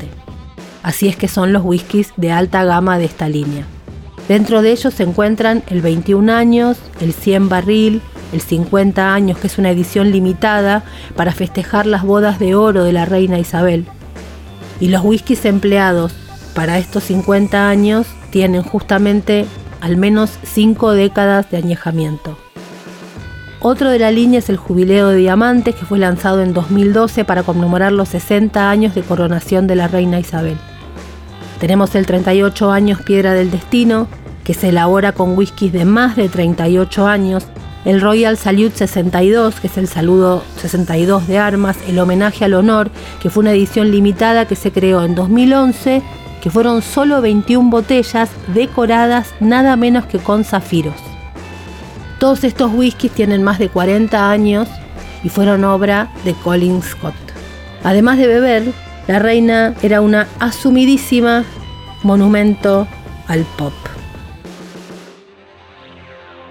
Así 0.86 1.08
es 1.08 1.16
que 1.16 1.26
son 1.26 1.52
los 1.52 1.64
whiskies 1.64 2.12
de 2.16 2.30
alta 2.30 2.62
gama 2.62 2.96
de 2.96 3.06
esta 3.06 3.28
línea. 3.28 3.66
Dentro 4.28 4.62
de 4.62 4.70
ellos 4.70 4.94
se 4.94 5.02
encuentran 5.02 5.64
el 5.66 5.82
21 5.82 6.32
años, 6.32 6.78
el 7.00 7.12
100 7.12 7.48
barril, 7.48 8.00
el 8.32 8.40
50 8.40 9.12
años, 9.12 9.36
que 9.36 9.48
es 9.48 9.58
una 9.58 9.72
edición 9.72 10.12
limitada 10.12 10.84
para 11.16 11.32
festejar 11.32 11.86
las 11.86 12.04
bodas 12.04 12.38
de 12.38 12.54
oro 12.54 12.84
de 12.84 12.92
la 12.92 13.04
reina 13.04 13.40
Isabel, 13.40 13.84
y 14.78 14.86
los 14.86 15.02
whiskies 15.02 15.44
empleados 15.44 16.12
para 16.54 16.78
estos 16.78 17.02
50 17.02 17.68
años 17.68 18.06
tienen 18.30 18.62
justamente 18.62 19.44
al 19.80 19.96
menos 19.96 20.38
5 20.44 20.92
décadas 20.92 21.50
de 21.50 21.56
añejamiento. 21.56 22.38
Otro 23.58 23.90
de 23.90 23.98
la 23.98 24.12
línea 24.12 24.38
es 24.38 24.50
el 24.50 24.56
Jubileo 24.56 25.08
de 25.08 25.16
Diamantes 25.16 25.74
que 25.74 25.84
fue 25.84 25.98
lanzado 25.98 26.42
en 26.42 26.52
2012 26.52 27.24
para 27.24 27.42
conmemorar 27.42 27.90
los 27.90 28.10
60 28.10 28.70
años 28.70 28.94
de 28.94 29.02
coronación 29.02 29.66
de 29.66 29.74
la 29.74 29.88
reina 29.88 30.20
Isabel. 30.20 30.56
Tenemos 31.58 31.94
el 31.94 32.06
38 32.06 32.70
años 32.70 33.00
Piedra 33.02 33.32
del 33.34 33.50
Destino, 33.50 34.08
que 34.44 34.54
se 34.54 34.68
elabora 34.68 35.12
con 35.12 35.36
whiskies 35.36 35.72
de 35.72 35.84
más 35.84 36.16
de 36.16 36.28
38 36.28 37.06
años 37.06 37.46
el 37.86 38.00
Royal 38.00 38.36
Salute 38.36 38.76
62, 38.76 39.60
que 39.60 39.68
es 39.68 39.78
el 39.78 39.86
saludo 39.86 40.42
62 40.60 41.28
de 41.28 41.38
armas, 41.38 41.76
el 41.86 42.00
homenaje 42.00 42.44
al 42.44 42.54
honor, 42.54 42.90
que 43.22 43.30
fue 43.30 43.42
una 43.42 43.52
edición 43.52 43.92
limitada 43.92 44.48
que 44.48 44.56
se 44.56 44.72
creó 44.72 45.04
en 45.04 45.14
2011, 45.14 46.02
que 46.42 46.50
fueron 46.50 46.82
solo 46.82 47.22
21 47.22 47.70
botellas 47.70 48.28
decoradas 48.48 49.32
nada 49.38 49.76
menos 49.76 50.04
que 50.06 50.18
con 50.18 50.42
zafiros. 50.42 50.96
Todos 52.18 52.42
estos 52.42 52.72
whiskies 52.74 53.12
tienen 53.12 53.44
más 53.44 53.60
de 53.60 53.68
40 53.68 54.30
años 54.30 54.66
y 55.22 55.28
fueron 55.28 55.62
obra 55.62 56.10
de 56.24 56.34
Colin 56.34 56.82
Scott. 56.82 57.14
Además 57.84 58.18
de 58.18 58.26
beber, 58.26 58.64
la 59.06 59.18
reina 59.18 59.74
era 59.82 60.00
una 60.00 60.26
asumidísima 60.40 61.44
monumento 62.02 62.86
al 63.28 63.44
pop. 63.56 63.72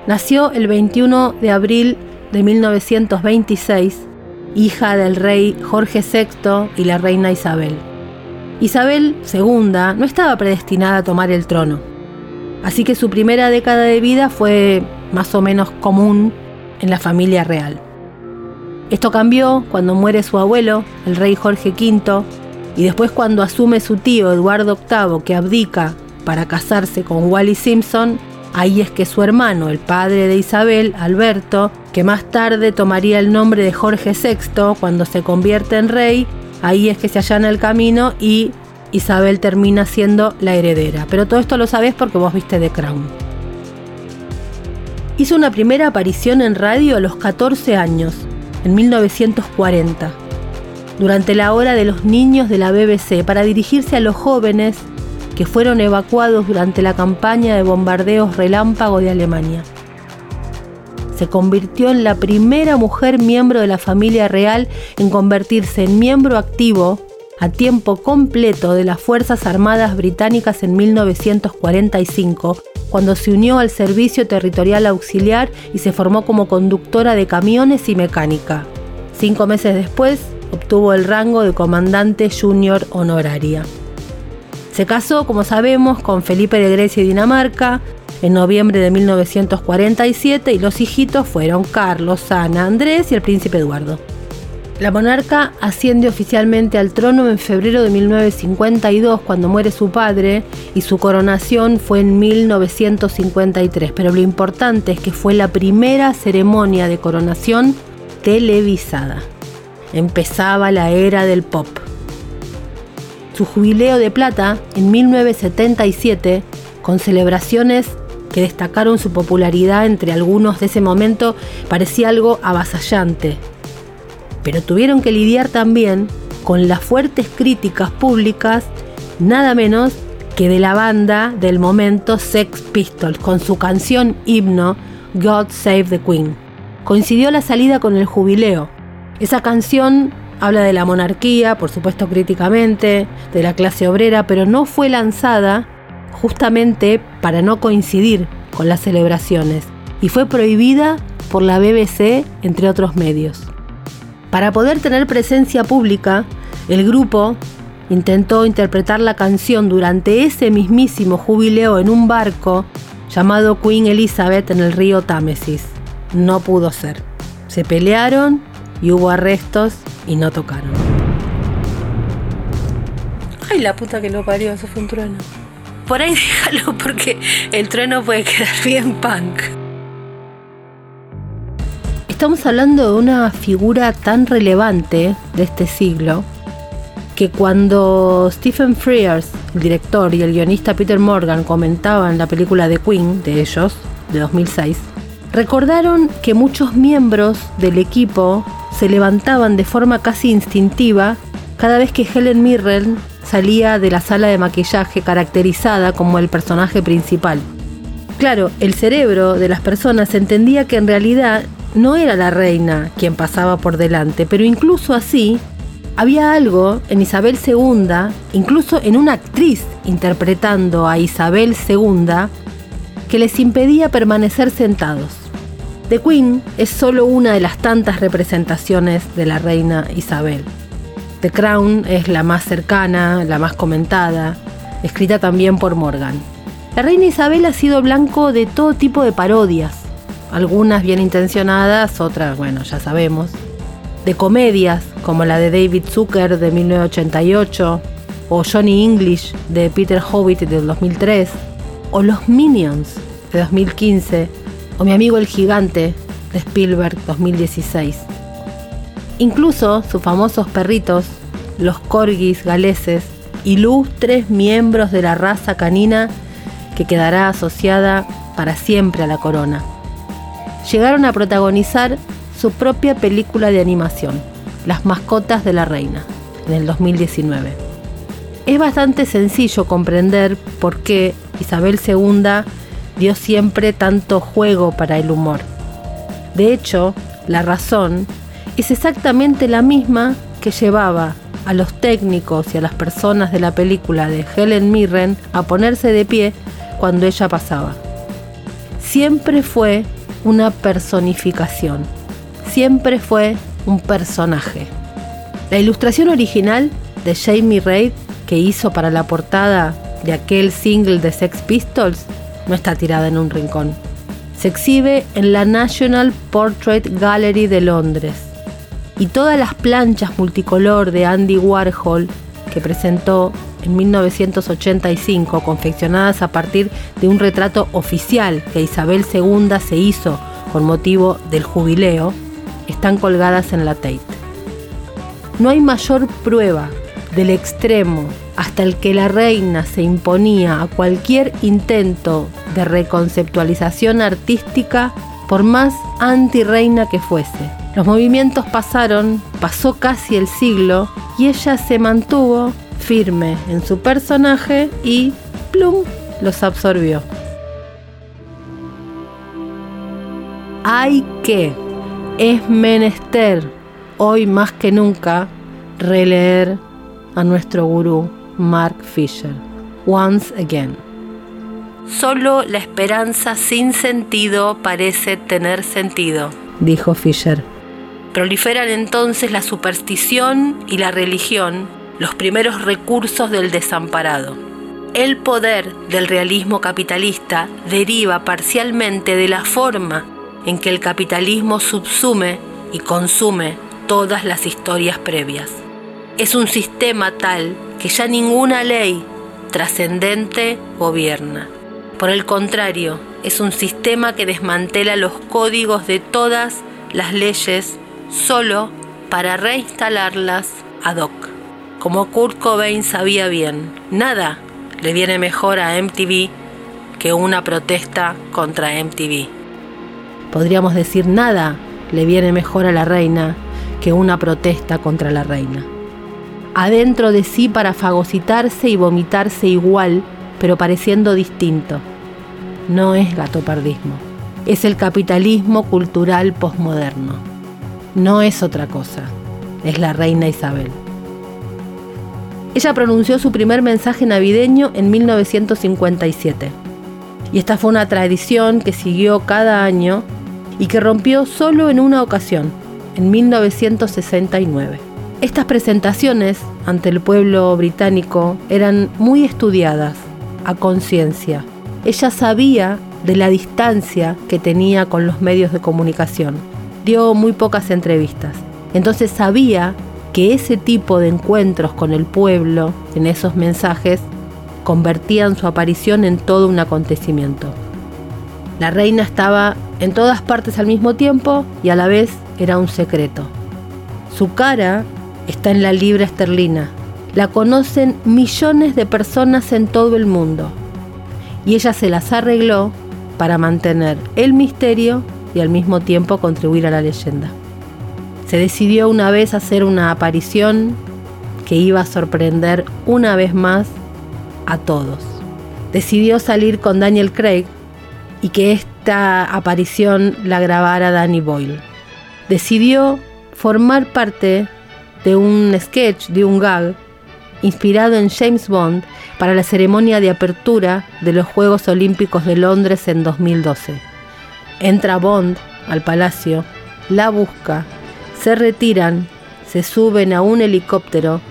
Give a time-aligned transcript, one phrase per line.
[0.07, 1.97] Nació el 21 de abril
[2.31, 4.07] de 1926,
[4.55, 7.75] hija del rey Jorge VI y la reina Isabel.
[8.61, 11.79] Isabel II no estaba predestinada a tomar el trono,
[12.63, 16.31] así que su primera década de vida fue más o menos común
[16.79, 17.81] en la familia real.
[18.91, 22.23] Esto cambió cuando muere su abuelo, el rey Jorge V,
[22.75, 28.19] y después cuando asume su tío Eduardo VIII, que abdica para casarse con Wally Simpson,
[28.57, 33.33] Ahí es que su hermano, el padre de Isabel, Alberto, que más tarde tomaría el
[33.33, 36.25] nombre de Jorge VI cuando se convierte en rey,
[36.61, 38.51] ahí es que se allana el camino y
[38.93, 41.05] Isabel termina siendo la heredera.
[41.09, 43.05] Pero todo esto lo sabés porque vos viste The Crown.
[45.17, 48.13] Hizo una primera aparición en radio a los 14 años,
[48.63, 50.13] en 1940,
[50.99, 54.77] durante la hora de los niños de la BBC, para dirigirse a los jóvenes
[55.35, 59.63] que fueron evacuados durante la campaña de bombardeos relámpago de Alemania.
[61.17, 66.37] Se convirtió en la primera mujer miembro de la familia real en convertirse en miembro
[66.37, 66.99] activo
[67.39, 72.57] a tiempo completo de las Fuerzas Armadas Británicas en 1945,
[72.89, 77.95] cuando se unió al Servicio Territorial Auxiliar y se formó como conductora de camiones y
[77.95, 78.65] mecánica.
[79.17, 80.19] Cinco meses después,
[80.51, 83.63] obtuvo el rango de comandante junior honoraria.
[84.71, 87.81] Se casó, como sabemos, con Felipe de Grecia y Dinamarca
[88.21, 93.99] en noviembre de 1947 y los hijitos fueron Carlos, Ana, Andrés y el príncipe Eduardo.
[94.79, 100.81] La monarca asciende oficialmente al trono en febrero de 1952 cuando muere su padre y
[100.81, 106.97] su coronación fue en 1953, pero lo importante es que fue la primera ceremonia de
[106.97, 107.73] coronación
[108.21, 109.23] televisada.
[109.95, 111.67] Empezaba la era del pop
[113.35, 116.41] su jubileo de plata en 1977,
[116.81, 117.87] con celebraciones
[118.31, 121.35] que destacaron su popularidad entre algunos de ese momento,
[121.67, 123.37] parecía algo avasallante.
[124.43, 126.07] Pero tuvieron que lidiar también
[126.43, 128.65] con las fuertes críticas públicas,
[129.19, 129.93] nada menos
[130.35, 134.75] que de la banda del momento Sex Pistols, con su canción himno
[135.13, 136.35] God Save the Queen.
[136.83, 138.74] Coincidió la salida con el jubileo.
[139.19, 144.65] Esa canción Habla de la monarquía, por supuesto críticamente, de la clase obrera, pero no
[144.65, 145.67] fue lanzada
[146.11, 149.65] justamente para no coincidir con las celebraciones
[150.01, 150.97] y fue prohibida
[151.31, 153.43] por la BBC, entre otros medios.
[154.29, 156.25] Para poder tener presencia pública,
[156.67, 157.37] el grupo
[157.89, 162.65] intentó interpretar la canción durante ese mismísimo jubileo en un barco
[163.09, 165.63] llamado Queen Elizabeth en el río Támesis.
[166.13, 167.01] No pudo ser.
[167.47, 168.41] Se pelearon
[168.81, 169.73] y hubo arrestos
[170.07, 170.71] y no tocaron.
[173.51, 175.17] Ay, la puta que lo parió, eso fue un trueno.
[175.87, 177.19] Por ahí déjalo porque
[177.51, 179.41] el trueno puede quedar bien punk.
[182.07, 186.23] Estamos hablando de una figura tan relevante de este siglo
[187.15, 192.77] que cuando Stephen Frears, el director, y el guionista Peter Morgan comentaban la película de
[192.77, 193.75] Queen, de ellos,
[194.11, 194.77] de 2006,
[195.35, 198.45] recordaron que muchos miembros del equipo
[198.77, 201.17] se levantaban de forma casi instintiva
[201.57, 206.81] cada vez que Helen Mirren salía de la sala de maquillaje caracterizada como el personaje
[206.81, 207.39] principal.
[208.17, 213.15] Claro, el cerebro de las personas entendía que en realidad no era la reina quien
[213.15, 215.37] pasaba por delante, pero incluso así
[215.97, 222.05] había algo en Isabel II, incluso en una actriz interpretando a Isabel II,
[223.09, 225.24] que les impedía permanecer sentados.
[225.89, 230.43] The Queen es solo una de las tantas representaciones de la reina Isabel.
[231.21, 234.35] The Crown es la más cercana, la más comentada,
[234.81, 236.19] escrita también por Morgan.
[236.75, 239.83] La reina Isabel ha sido blanco de todo tipo de parodias,
[240.31, 243.29] algunas bien intencionadas, otras, bueno, ya sabemos,
[244.05, 247.81] de comedias como la de David Zucker de 1988
[248.29, 251.29] o Johnny English de Peter Howitt del 2003
[251.91, 252.95] o Los Minions
[253.31, 254.44] de 2015
[254.77, 255.93] o Mi amigo el gigante
[256.33, 257.97] de Spielberg 2016.
[259.17, 261.05] Incluso sus famosos perritos,
[261.57, 263.03] los corgis galeses,
[263.45, 266.09] ilustres miembros de la raza canina
[266.75, 268.05] que quedará asociada
[268.35, 269.63] para siempre a la corona.
[270.69, 271.97] Llegaron a protagonizar
[272.37, 274.21] su propia película de animación,
[274.65, 276.03] Las mascotas de la reina,
[276.47, 277.53] en el 2019.
[278.47, 282.43] Es bastante sencillo comprender por qué Isabel II
[282.97, 285.39] dio siempre tanto juego para el humor.
[286.33, 286.93] De hecho,
[287.27, 288.07] la razón
[288.57, 293.53] es exactamente la misma que llevaba a los técnicos y a las personas de la
[293.53, 296.33] película de Helen Mirren a ponerse de pie
[296.79, 297.73] cuando ella pasaba.
[298.79, 299.83] Siempre fue
[300.23, 301.85] una personificación
[302.55, 303.35] siempre fue
[303.65, 304.65] un personaje.
[305.51, 306.71] La ilustración original
[307.03, 307.91] de Jamie Reid
[308.27, 309.75] que hizo para la portada
[310.05, 312.05] de aquel single de Sex Pistols
[312.47, 313.73] no está tirada en un rincón.
[314.37, 318.15] Se exhibe en la National Portrait Gallery de Londres.
[318.99, 322.07] Y todas las planchas multicolor de Andy Warhol
[322.53, 326.69] que presentó en 1985, confeccionadas a partir
[327.01, 330.19] de un retrato oficial que Isabel II se hizo
[330.53, 332.13] con motivo del jubileo,
[332.67, 333.99] están colgadas en la Tate.
[335.39, 336.69] No hay mayor prueba
[337.15, 344.93] del extremo hasta el que la reina se imponía a cualquier intento de reconceptualización artística
[345.27, 347.51] por más anti-reina que fuese.
[347.75, 354.69] Los movimientos pasaron, pasó casi el siglo y ella se mantuvo firme en su personaje
[354.83, 355.13] y
[355.51, 355.83] plum
[356.21, 357.01] los absorbió.
[360.63, 361.53] Hay que
[362.17, 363.43] es menester,
[363.97, 365.27] hoy más que nunca,
[365.77, 366.57] releer
[367.15, 369.33] a nuestro gurú Mark Fisher.
[369.85, 370.75] Once again.
[371.87, 377.43] Solo la esperanza sin sentido parece tener sentido, dijo Fisher.
[378.13, 381.67] Proliferan entonces la superstición y la religión,
[381.99, 384.35] los primeros recursos del desamparado.
[384.93, 390.05] El poder del realismo capitalista deriva parcialmente de la forma
[390.45, 392.39] en que el capitalismo subsume
[392.71, 395.51] y consume todas las historias previas.
[396.17, 399.05] Es un sistema tal que ya ninguna ley
[399.51, 401.47] trascendente gobierna.
[401.99, 406.61] Por el contrario, es un sistema que desmantela los códigos de todas
[406.93, 407.77] las leyes
[408.09, 408.71] solo
[409.11, 410.49] para reinstalarlas
[410.83, 411.11] ad hoc.
[411.77, 414.39] Como Kurt Cobain sabía bien, nada
[414.81, 416.29] le viene mejor a MTV
[416.97, 419.27] que una protesta contra MTV
[420.31, 421.55] podríamos decir nada
[421.93, 423.37] le viene mejor a la reina
[423.79, 425.74] que una protesta contra la reina.
[426.57, 430.03] Adentro de sí para fagocitarse y vomitarse igual,
[430.39, 431.81] pero pareciendo distinto.
[432.69, 433.95] No es gatopardismo,
[434.45, 437.15] es el capitalismo cultural posmoderno.
[437.93, 439.03] No es otra cosa,
[439.65, 440.71] es la reina Isabel.
[442.53, 446.51] Ella pronunció su primer mensaje navideño en 1957.
[447.33, 450.03] Y esta fue una tradición que siguió cada año
[450.57, 452.49] y que rompió solo en una ocasión,
[452.95, 454.94] en 1969.
[455.21, 459.95] Estas presentaciones ante el pueblo británico eran muy estudiadas,
[460.43, 461.45] a conciencia.
[461.85, 466.35] Ella sabía de la distancia que tenía con los medios de comunicación.
[466.83, 468.35] Dio muy pocas entrevistas.
[468.73, 469.73] Entonces sabía
[470.11, 474.01] que ese tipo de encuentros con el pueblo, en esos mensajes,
[474.63, 477.47] convertían su aparición en todo un acontecimiento.
[478.59, 482.67] La reina estaba en todas partes al mismo tiempo y a la vez era un
[482.67, 483.23] secreto.
[484.15, 484.83] Su cara
[485.27, 486.69] está en la libra esterlina,
[487.13, 490.51] la conocen millones de personas en todo el mundo.
[491.45, 492.71] Y ella se las arregló
[493.17, 497.29] para mantener el misterio y al mismo tiempo contribuir a la leyenda.
[498.27, 500.75] Se decidió una vez hacer una aparición
[501.45, 503.67] que iba a sorprender una vez más
[504.45, 504.99] a todos.
[505.71, 507.45] Decidió salir con Daniel Craig
[508.21, 511.59] y que esta aparición la grabara Danny Boyle.
[512.29, 512.99] Decidió
[513.33, 514.47] formar parte
[515.05, 516.75] de un sketch, de un gag,
[517.41, 518.83] inspirado en James Bond
[519.19, 523.79] para la ceremonia de apertura de los Juegos Olímpicos de Londres en 2012.
[524.59, 525.37] Entra Bond
[525.67, 526.43] al palacio,
[526.89, 527.65] la busca,
[528.19, 529.07] se retiran,
[529.47, 531.21] se suben a un helicóptero,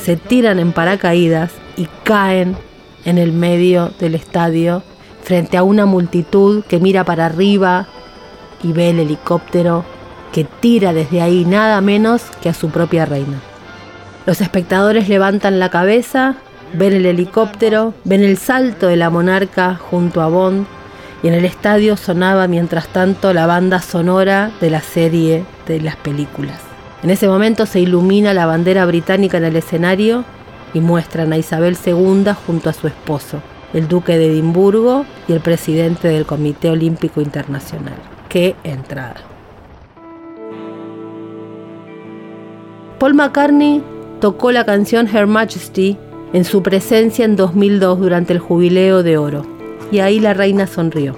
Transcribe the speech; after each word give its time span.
se 0.00 0.16
tiran 0.16 0.58
en 0.58 0.72
paracaídas 0.72 1.52
y 1.76 1.88
caen 2.04 2.56
en 3.04 3.18
el 3.18 3.32
medio 3.32 3.90
del 3.98 4.14
estadio 4.14 4.82
frente 5.22 5.56
a 5.56 5.62
una 5.62 5.86
multitud 5.86 6.64
que 6.64 6.78
mira 6.78 7.04
para 7.04 7.26
arriba 7.26 7.86
y 8.62 8.72
ve 8.72 8.90
el 8.90 9.00
helicóptero 9.00 9.84
que 10.34 10.42
tira 10.42 10.92
desde 10.92 11.22
ahí 11.22 11.44
nada 11.44 11.80
menos 11.80 12.22
que 12.42 12.48
a 12.48 12.54
su 12.54 12.70
propia 12.70 13.06
reina. 13.06 13.40
Los 14.26 14.40
espectadores 14.40 15.08
levantan 15.08 15.60
la 15.60 15.68
cabeza, 15.68 16.34
ven 16.72 16.92
el 16.92 17.06
helicóptero, 17.06 17.94
ven 18.02 18.24
el 18.24 18.36
salto 18.36 18.88
de 18.88 18.96
la 18.96 19.10
monarca 19.10 19.76
junto 19.76 20.20
a 20.22 20.26
Bond 20.26 20.66
y 21.22 21.28
en 21.28 21.34
el 21.34 21.44
estadio 21.44 21.96
sonaba 21.96 22.48
mientras 22.48 22.88
tanto 22.88 23.32
la 23.32 23.46
banda 23.46 23.80
sonora 23.80 24.50
de 24.60 24.70
la 24.70 24.80
serie 24.80 25.44
de 25.68 25.80
las 25.80 25.94
películas. 25.94 26.58
En 27.04 27.10
ese 27.10 27.28
momento 27.28 27.64
se 27.64 27.78
ilumina 27.78 28.34
la 28.34 28.46
bandera 28.46 28.86
británica 28.86 29.38
en 29.38 29.44
el 29.44 29.54
escenario 29.54 30.24
y 30.72 30.80
muestran 30.80 31.32
a 31.32 31.38
Isabel 31.38 31.76
II 31.86 32.24
junto 32.44 32.70
a 32.70 32.72
su 32.72 32.88
esposo, 32.88 33.40
el 33.72 33.86
duque 33.86 34.18
de 34.18 34.32
Edimburgo 34.32 35.06
y 35.28 35.32
el 35.32 35.40
presidente 35.40 36.08
del 36.08 36.26
Comité 36.26 36.70
Olímpico 36.70 37.20
Internacional. 37.20 37.94
¡Qué 38.28 38.56
entrada! 38.64 39.33
Paul 43.04 43.16
McCartney 43.16 43.82
tocó 44.18 44.50
la 44.50 44.64
canción 44.64 45.06
Her 45.06 45.26
Majesty 45.26 45.98
en 46.32 46.46
su 46.46 46.62
presencia 46.62 47.26
en 47.26 47.36
2002 47.36 48.00
durante 48.00 48.32
el 48.32 48.38
Jubileo 48.38 49.02
de 49.02 49.18
Oro, 49.18 49.44
y 49.92 49.98
ahí 49.98 50.20
la 50.20 50.32
reina 50.32 50.66
sonrió. 50.66 51.14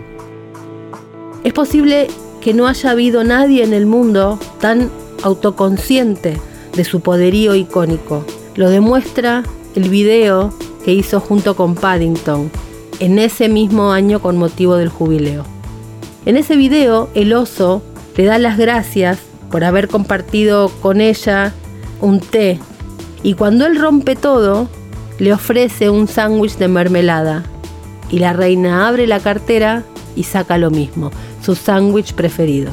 Es 1.45 1.53
posible 1.53 2.09
que 2.41 2.55
no 2.55 2.67
haya 2.67 2.91
habido 2.91 3.23
nadie 3.23 3.63
en 3.63 3.73
el 3.73 3.87
mundo 3.87 4.41
tan 4.61 4.91
autoconsciente 5.23 6.41
de 6.75 6.85
su 6.85 7.03
poderío 7.03 7.55
icónico. 7.55 8.25
Lo 8.57 8.69
demuestra 8.69 9.45
el 9.77 9.89
video 9.89 10.53
que 10.85 10.93
hizo 10.93 11.21
junto 11.21 11.55
con 11.55 11.77
Paddington 11.77 12.51
en 12.99 13.21
ese 13.21 13.49
mismo 13.49 13.93
año 13.93 14.21
con 14.21 14.37
motivo 14.37 14.75
del 14.75 14.89
jubileo. 14.89 15.45
En 16.25 16.37
ese 16.37 16.57
video 16.57 17.11
el 17.15 17.33
oso 17.33 17.81
le 18.17 18.25
da 18.25 18.41
las 18.41 18.59
gracias 18.59 19.21
por 19.53 19.63
haber 19.63 19.87
compartido 19.87 20.73
con 20.83 21.01
ella 21.01 21.55
un 22.01 22.21
té 22.21 22.59
y 23.23 23.35
cuando 23.35 23.67
él 23.67 23.81
rompe 23.81 24.17
todo, 24.17 24.69
le 25.19 25.33
ofrece 25.33 25.91
un 25.91 26.09
sándwich 26.09 26.57
de 26.59 26.69
mermelada. 26.69 27.43
Y 28.11 28.21
la 28.21 28.33
reina 28.33 28.87
abre 28.87 29.07
la 29.07 29.19
cartera 29.19 29.83
y 30.15 30.23
saca 30.23 30.59
lo 30.59 30.71
mismo, 30.71 31.11
su 31.43 31.55
sándwich 31.55 32.15
preferido, 32.15 32.71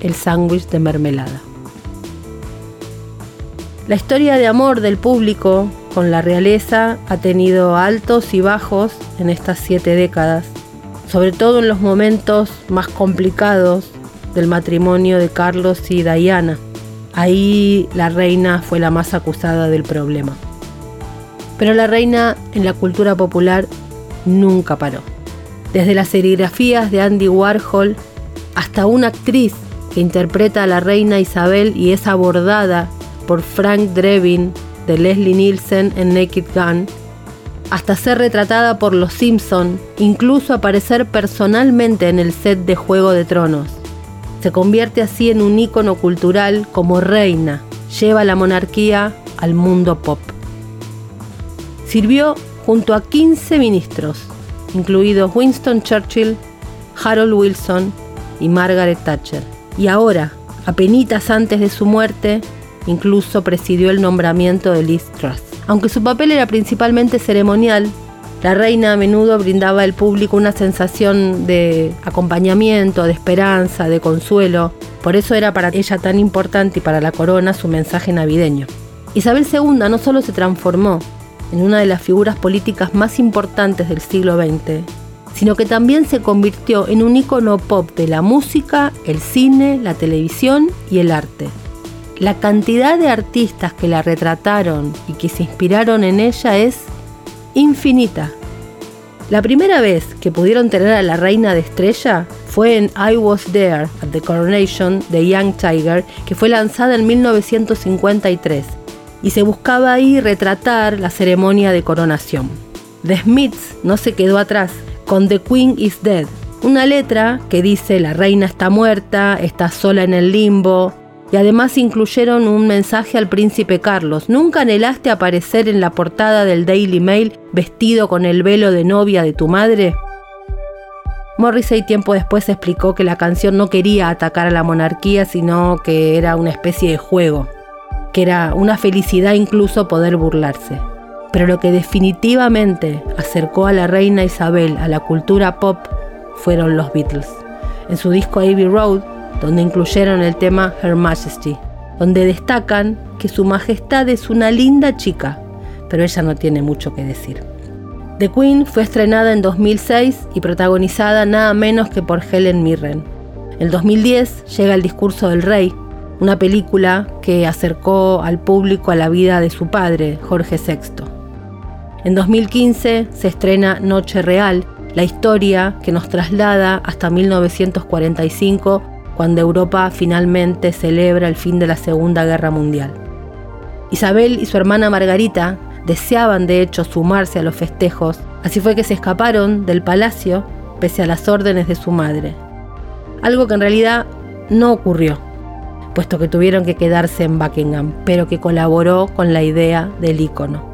el 0.00 0.14
sándwich 0.14 0.66
de 0.68 0.78
mermelada. 0.78 1.42
La 3.86 3.96
historia 3.96 4.36
de 4.36 4.46
amor 4.46 4.80
del 4.80 4.96
público 4.96 5.68
con 5.94 6.10
la 6.10 6.22
realeza 6.22 6.96
ha 7.08 7.16
tenido 7.18 7.76
altos 7.76 8.32
y 8.32 8.40
bajos 8.40 8.92
en 9.18 9.28
estas 9.28 9.58
siete 9.58 9.94
décadas, 9.94 10.46
sobre 11.10 11.32
todo 11.32 11.58
en 11.58 11.68
los 11.68 11.80
momentos 11.80 12.50
más 12.68 12.88
complicados 12.88 13.90
del 14.34 14.46
matrimonio 14.46 15.18
de 15.18 15.28
Carlos 15.28 15.90
y 15.90 16.02
Diana. 16.02 16.56
Ahí 17.14 17.88
la 17.94 18.08
reina 18.08 18.62
fue 18.62 18.78
la 18.78 18.90
más 18.90 19.14
acusada 19.14 19.68
del 19.68 19.82
problema. 19.82 20.32
Pero 21.58 21.74
la 21.74 21.86
reina 21.86 22.36
en 22.54 22.64
la 22.64 22.72
cultura 22.72 23.14
popular 23.14 23.66
nunca 24.24 24.76
paró. 24.76 25.00
Desde 25.72 25.94
las 25.94 26.08
serigrafías 26.08 26.90
de 26.90 27.00
Andy 27.00 27.28
Warhol 27.28 27.96
hasta 28.54 28.86
una 28.86 29.08
actriz 29.08 29.54
que 29.94 30.00
interpreta 30.00 30.62
a 30.62 30.66
la 30.66 30.80
reina 30.80 31.20
Isabel 31.20 31.76
y 31.76 31.92
es 31.92 32.06
abordada 32.06 32.88
por 33.26 33.42
Frank 33.42 33.90
Drebin 33.94 34.52
de 34.86 34.98
Leslie 34.98 35.34
Nielsen 35.34 35.92
en 35.96 36.14
Naked 36.14 36.44
Gun, 36.54 36.86
hasta 37.70 37.96
ser 37.96 38.18
retratada 38.18 38.78
por 38.78 38.94
Los 38.94 39.12
Simpson, 39.12 39.78
incluso 39.98 40.54
aparecer 40.54 41.06
personalmente 41.06 42.08
en 42.08 42.18
el 42.18 42.32
set 42.32 42.64
de 42.66 42.76
Juego 42.76 43.12
de 43.12 43.24
Tronos. 43.24 43.81
Se 44.42 44.50
convierte 44.50 45.02
así 45.02 45.30
en 45.30 45.40
un 45.40 45.56
ícono 45.60 45.94
cultural 45.94 46.66
como 46.72 47.00
reina, 47.00 47.62
lleva 48.00 48.24
la 48.24 48.34
monarquía 48.34 49.14
al 49.36 49.54
mundo 49.54 50.02
pop. 50.02 50.18
Sirvió 51.86 52.34
junto 52.66 52.92
a 52.92 53.02
15 53.02 53.60
ministros, 53.60 54.18
incluidos 54.74 55.30
Winston 55.32 55.80
Churchill, 55.82 56.36
Harold 57.04 57.34
Wilson 57.34 57.92
y 58.40 58.48
Margaret 58.48 58.98
Thatcher. 59.04 59.44
Y 59.78 59.86
ahora, 59.86 60.32
apenas 60.66 61.30
antes 61.30 61.60
de 61.60 61.70
su 61.70 61.86
muerte, 61.86 62.40
incluso 62.86 63.42
presidió 63.44 63.90
el 63.90 64.02
nombramiento 64.02 64.72
de 64.72 64.82
Liz 64.82 65.04
Truss. 65.20 65.40
Aunque 65.68 65.88
su 65.88 66.02
papel 66.02 66.32
era 66.32 66.46
principalmente 66.46 67.20
ceremonial, 67.20 67.88
la 68.42 68.54
reina 68.54 68.92
a 68.92 68.96
menudo 68.96 69.38
brindaba 69.38 69.82
al 69.82 69.92
público 69.92 70.36
una 70.36 70.50
sensación 70.50 71.46
de 71.46 71.92
acompañamiento, 72.02 73.04
de 73.04 73.12
esperanza, 73.12 73.88
de 73.88 74.00
consuelo. 74.00 74.72
Por 75.02 75.14
eso 75.14 75.34
era 75.34 75.52
para 75.52 75.68
ella 75.68 75.98
tan 75.98 76.18
importante 76.18 76.80
y 76.80 76.82
para 76.82 77.00
la 77.00 77.12
corona 77.12 77.54
su 77.54 77.68
mensaje 77.68 78.12
navideño. 78.12 78.66
Isabel 79.14 79.46
II 79.50 79.78
no 79.88 79.98
solo 79.98 80.22
se 80.22 80.32
transformó 80.32 80.98
en 81.52 81.62
una 81.62 81.78
de 81.78 81.86
las 81.86 82.02
figuras 82.02 82.34
políticas 82.34 82.94
más 82.94 83.20
importantes 83.20 83.88
del 83.88 84.00
siglo 84.00 84.36
XX, 84.36 84.84
sino 85.34 85.54
que 85.54 85.66
también 85.66 86.06
se 86.06 86.20
convirtió 86.20 86.88
en 86.88 87.02
un 87.02 87.16
icono 87.16 87.58
pop 87.58 87.90
de 87.94 88.08
la 88.08 88.22
música, 88.22 88.92
el 89.06 89.20
cine, 89.20 89.78
la 89.80 89.94
televisión 89.94 90.68
y 90.90 90.98
el 90.98 91.12
arte. 91.12 91.48
La 92.18 92.34
cantidad 92.34 92.98
de 92.98 93.08
artistas 93.08 93.72
que 93.72 93.88
la 93.88 94.02
retrataron 94.02 94.92
y 95.08 95.12
que 95.12 95.28
se 95.28 95.44
inspiraron 95.44 96.02
en 96.04 96.20
ella 96.20 96.56
es 96.56 96.78
infinita. 97.54 98.30
La 99.30 99.40
primera 99.40 99.80
vez 99.80 100.14
que 100.20 100.30
pudieron 100.30 100.68
tener 100.68 100.92
a 100.92 101.02
la 101.02 101.16
reina 101.16 101.54
de 101.54 101.60
estrella 101.60 102.26
fue 102.48 102.76
en 102.76 102.90
I 102.96 103.16
Was 103.16 103.44
There 103.44 103.84
at 104.02 104.08
the 104.12 104.20
Coronation 104.20 105.02
de 105.08 105.26
Young 105.26 105.54
Tiger, 105.56 106.04
que 106.26 106.34
fue 106.34 106.48
lanzada 106.48 106.94
en 106.94 107.06
1953, 107.06 108.64
y 109.22 109.30
se 109.30 109.42
buscaba 109.42 109.92
ahí 109.92 110.20
retratar 110.20 111.00
la 111.00 111.10
ceremonia 111.10 111.72
de 111.72 111.82
coronación. 111.82 112.50
The 113.06 113.18
Smiths 113.22 113.76
no 113.82 113.96
se 113.96 114.12
quedó 114.12 114.38
atrás 114.38 114.70
con 115.06 115.28
The 115.28 115.40
Queen 115.40 115.76
is 115.78 116.02
Dead, 116.02 116.26
una 116.62 116.86
letra 116.86 117.40
que 117.48 117.60
dice 117.60 117.98
la 117.98 118.12
reina 118.12 118.46
está 118.46 118.70
muerta, 118.70 119.36
está 119.40 119.68
sola 119.68 120.04
en 120.04 120.14
el 120.14 120.30
limbo, 120.30 120.94
y 121.32 121.36
además 121.38 121.78
incluyeron 121.78 122.46
un 122.46 122.66
mensaje 122.66 123.16
al 123.16 123.28
príncipe 123.28 123.80
Carlos. 123.80 124.28
¿Nunca 124.28 124.60
anhelaste 124.60 125.10
aparecer 125.10 125.66
en 125.66 125.80
la 125.80 125.90
portada 125.90 126.44
del 126.44 126.66
Daily 126.66 127.00
Mail 127.00 127.38
vestido 127.52 128.06
con 128.06 128.26
el 128.26 128.42
velo 128.42 128.70
de 128.70 128.84
novia 128.84 129.22
de 129.22 129.32
tu 129.32 129.48
madre? 129.48 129.96
Morrissey 131.38 131.86
tiempo 131.86 132.12
después 132.12 132.50
explicó 132.50 132.94
que 132.94 133.02
la 133.02 133.16
canción 133.16 133.56
no 133.56 133.70
quería 133.70 134.10
atacar 134.10 134.46
a 134.46 134.50
la 134.50 134.62
monarquía, 134.62 135.24
sino 135.24 135.78
que 135.82 136.18
era 136.18 136.36
una 136.36 136.50
especie 136.50 136.90
de 136.90 136.98
juego, 136.98 137.48
que 138.12 138.20
era 138.20 138.52
una 138.54 138.76
felicidad 138.76 139.32
incluso 139.32 139.88
poder 139.88 140.18
burlarse. 140.18 140.78
Pero 141.32 141.46
lo 141.46 141.58
que 141.58 141.72
definitivamente 141.72 143.02
acercó 143.16 143.66
a 143.66 143.72
la 143.72 143.86
reina 143.86 144.22
Isabel 144.22 144.76
a 144.76 144.86
la 144.86 145.00
cultura 145.00 145.58
pop 145.58 145.78
fueron 146.36 146.76
los 146.76 146.92
Beatles. 146.92 147.28
En 147.88 147.96
su 147.96 148.10
disco 148.10 148.40
Abbey 148.40 148.66
Road, 148.66 149.00
donde 149.40 149.62
incluyeron 149.62 150.22
el 150.22 150.36
tema 150.36 150.74
Her 150.82 150.96
Majesty, 150.96 151.56
donde 151.98 152.26
destacan 152.26 152.98
que 153.18 153.28
su 153.28 153.44
majestad 153.44 154.08
es 154.08 154.30
una 154.30 154.50
linda 154.50 154.96
chica, 154.96 155.38
pero 155.88 156.02
ella 156.02 156.22
no 156.22 156.34
tiene 156.34 156.62
mucho 156.62 156.94
que 156.94 157.04
decir. 157.04 157.42
The 158.18 158.28
Queen 158.28 158.66
fue 158.66 158.84
estrenada 158.84 159.32
en 159.32 159.42
2006 159.42 160.28
y 160.34 160.40
protagonizada 160.40 161.24
nada 161.24 161.54
menos 161.54 161.88
que 161.90 162.02
por 162.02 162.22
Helen 162.22 162.62
Mirren. 162.62 163.02
En 163.58 163.70
2010 163.70 164.56
llega 164.56 164.74
El 164.74 164.82
discurso 164.82 165.28
del 165.28 165.42
rey, 165.42 165.72
una 166.20 166.38
película 166.38 167.08
que 167.20 167.46
acercó 167.46 168.22
al 168.22 168.38
público 168.38 168.90
a 168.90 168.96
la 168.96 169.08
vida 169.08 169.40
de 169.40 169.50
su 169.50 169.66
padre, 169.68 170.18
Jorge 170.22 170.56
VI. 170.56 171.04
En 172.04 172.14
2015 172.14 173.08
se 173.12 173.28
estrena 173.28 173.80
Noche 173.80 174.22
Real, 174.22 174.64
la 174.94 175.04
historia 175.04 175.76
que 175.82 175.92
nos 175.92 176.08
traslada 176.08 176.80
hasta 176.84 177.10
1945, 177.10 178.82
cuando 179.22 179.40
Europa 179.40 179.88
finalmente 179.92 180.72
celebra 180.72 181.28
el 181.28 181.36
fin 181.36 181.60
de 181.60 181.68
la 181.68 181.76
Segunda 181.76 182.24
Guerra 182.24 182.50
Mundial. 182.50 182.92
Isabel 183.92 184.40
y 184.40 184.46
su 184.46 184.56
hermana 184.56 184.90
Margarita 184.90 185.58
deseaban 185.86 186.48
de 186.48 186.60
hecho 186.60 186.82
sumarse 186.82 187.38
a 187.38 187.44
los 187.44 187.54
festejos, 187.54 188.18
así 188.42 188.58
fue 188.58 188.74
que 188.74 188.82
se 188.82 188.94
escaparon 188.94 189.64
del 189.64 189.80
palacio 189.80 190.44
pese 190.80 191.04
a 191.04 191.06
las 191.06 191.28
órdenes 191.28 191.68
de 191.68 191.76
su 191.76 191.92
madre. 191.92 192.34
Algo 193.22 193.46
que 193.46 193.54
en 193.54 193.60
realidad 193.60 194.06
no 194.50 194.72
ocurrió, 194.72 195.20
puesto 195.94 196.18
que 196.18 196.26
tuvieron 196.26 196.64
que 196.64 196.74
quedarse 196.74 197.22
en 197.22 197.38
Buckingham, 197.38 197.92
pero 198.04 198.26
que 198.26 198.40
colaboró 198.40 199.06
con 199.06 199.32
la 199.32 199.44
idea 199.44 199.88
del 200.00 200.20
ícono. 200.20 200.64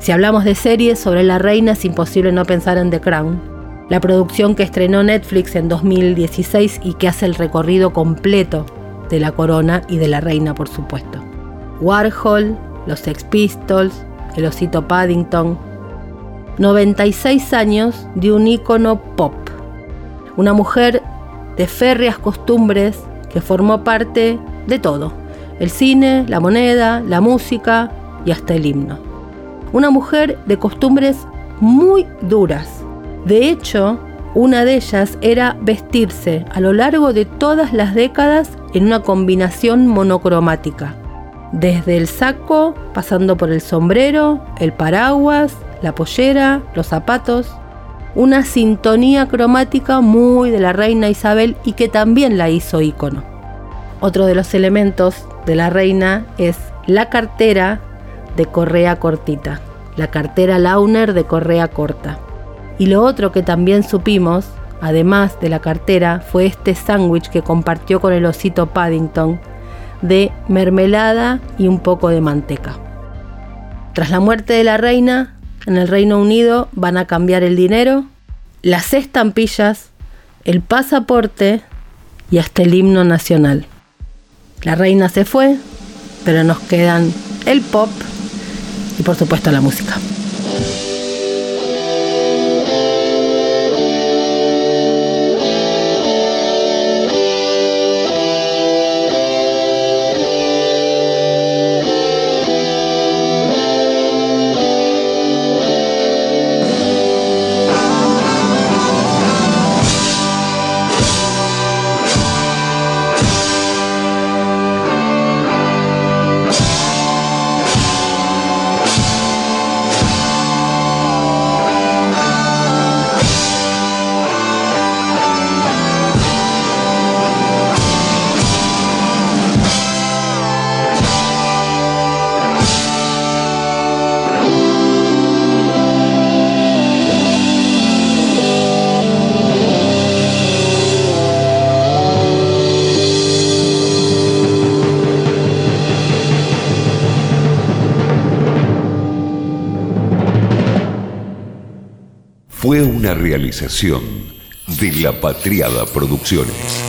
Si 0.00 0.10
hablamos 0.10 0.42
de 0.42 0.56
series 0.56 0.98
sobre 0.98 1.22
la 1.22 1.38
reina 1.38 1.70
es 1.70 1.84
imposible 1.84 2.32
no 2.32 2.44
pensar 2.44 2.76
en 2.76 2.90
The 2.90 3.00
Crown, 3.00 3.40
la 3.88 4.00
producción 4.00 4.54
que 4.54 4.62
estrenó 4.62 5.02
Netflix 5.02 5.56
en 5.56 5.68
2016 5.68 6.80
y 6.84 6.94
que 6.94 7.08
hace 7.08 7.26
el 7.26 7.34
recorrido 7.34 7.92
completo 7.92 8.66
de 9.08 9.18
la 9.18 9.32
corona 9.32 9.82
y 9.88 9.96
de 9.96 10.08
la 10.08 10.20
reina, 10.20 10.54
por 10.54 10.68
supuesto. 10.68 11.22
Warhol, 11.80 12.56
los 12.86 13.00
Sex 13.00 13.24
Pistols, 13.24 14.04
el 14.36 14.44
osito 14.44 14.86
Paddington. 14.86 15.58
96 16.58 17.52
años 17.52 18.06
de 18.14 18.32
un 18.32 18.46
ícono 18.46 19.00
pop. 19.16 19.32
Una 20.36 20.52
mujer 20.52 21.02
de 21.56 21.66
férreas 21.66 22.18
costumbres 22.18 22.98
que 23.32 23.40
formó 23.40 23.84
parte 23.84 24.38
de 24.66 24.78
todo. 24.78 25.12
El 25.60 25.70
cine, 25.70 26.24
la 26.28 26.40
moneda, 26.40 27.00
la 27.00 27.20
música 27.20 27.90
y 28.24 28.32
hasta 28.32 28.54
el 28.54 28.66
himno. 28.66 28.98
Una 29.72 29.90
mujer 29.90 30.38
de 30.46 30.58
costumbres 30.58 31.16
muy 31.60 32.06
duras. 32.22 32.77
De 33.24 33.50
hecho, 33.50 33.98
una 34.34 34.64
de 34.64 34.76
ellas 34.76 35.18
era 35.20 35.56
vestirse 35.60 36.44
a 36.52 36.60
lo 36.60 36.72
largo 36.72 37.12
de 37.12 37.24
todas 37.24 37.72
las 37.72 37.94
décadas 37.94 38.50
en 38.74 38.86
una 38.86 39.00
combinación 39.00 39.86
monocromática 39.86 40.94
desde 41.52 41.96
el 41.96 42.06
saco, 42.06 42.74
pasando 42.92 43.36
por 43.36 43.50
el 43.50 43.60
sombrero, 43.60 44.40
el 44.58 44.72
paraguas, 44.72 45.56
la 45.82 45.94
pollera, 45.94 46.62
los 46.74 46.88
zapatos. 46.88 47.50
Una 48.14 48.42
sintonía 48.44 49.28
cromática 49.28 50.00
muy 50.00 50.50
de 50.50 50.60
la 50.60 50.72
reina 50.72 51.08
Isabel 51.08 51.56
y 51.64 51.72
que 51.72 51.88
también 51.88 52.36
la 52.36 52.50
hizo 52.50 52.80
ícono. 52.80 53.22
Otro 54.00 54.26
de 54.26 54.34
los 54.34 54.54
elementos 54.54 55.26
de 55.46 55.54
la 55.54 55.70
reina 55.70 56.26
es 56.36 56.56
la 56.86 57.08
cartera 57.08 57.80
de 58.36 58.46
correa 58.46 58.96
cortita, 58.96 59.60
la 59.96 60.08
cartera 60.08 60.58
Launer 60.58 61.12
de 61.12 61.24
correa 61.24 61.68
corta. 61.68 62.18
Y 62.78 62.86
lo 62.86 63.02
otro 63.02 63.32
que 63.32 63.42
también 63.42 63.82
supimos, 63.82 64.46
además 64.80 65.40
de 65.40 65.48
la 65.48 65.60
cartera, 65.60 66.20
fue 66.20 66.46
este 66.46 66.74
sándwich 66.74 67.28
que 67.28 67.42
compartió 67.42 68.00
con 68.00 68.12
el 68.12 68.24
osito 68.24 68.66
Paddington, 68.66 69.40
de 70.02 70.30
mermelada 70.48 71.40
y 71.58 71.66
un 71.66 71.80
poco 71.80 72.08
de 72.08 72.20
manteca. 72.20 72.76
Tras 73.94 74.10
la 74.10 74.20
muerte 74.20 74.52
de 74.52 74.64
la 74.64 74.76
reina, 74.76 75.34
en 75.66 75.76
el 75.76 75.88
Reino 75.88 76.20
Unido 76.20 76.68
van 76.72 76.96
a 76.96 77.06
cambiar 77.06 77.42
el 77.42 77.56
dinero, 77.56 78.04
las 78.62 78.94
estampillas, 78.94 79.90
el 80.44 80.60
pasaporte 80.60 81.62
y 82.30 82.38
hasta 82.38 82.62
el 82.62 82.74
himno 82.74 83.04
nacional. 83.04 83.66
La 84.62 84.76
reina 84.76 85.08
se 85.08 85.24
fue, 85.24 85.56
pero 86.24 86.44
nos 86.44 86.58
quedan 86.60 87.12
el 87.46 87.60
pop 87.60 87.90
y 88.98 89.02
por 89.02 89.16
supuesto 89.16 89.50
la 89.50 89.60
música. 89.60 89.96
De 154.66 154.92
La 155.02 155.20
Patriada 155.20 155.84
Producciones. 155.86 156.87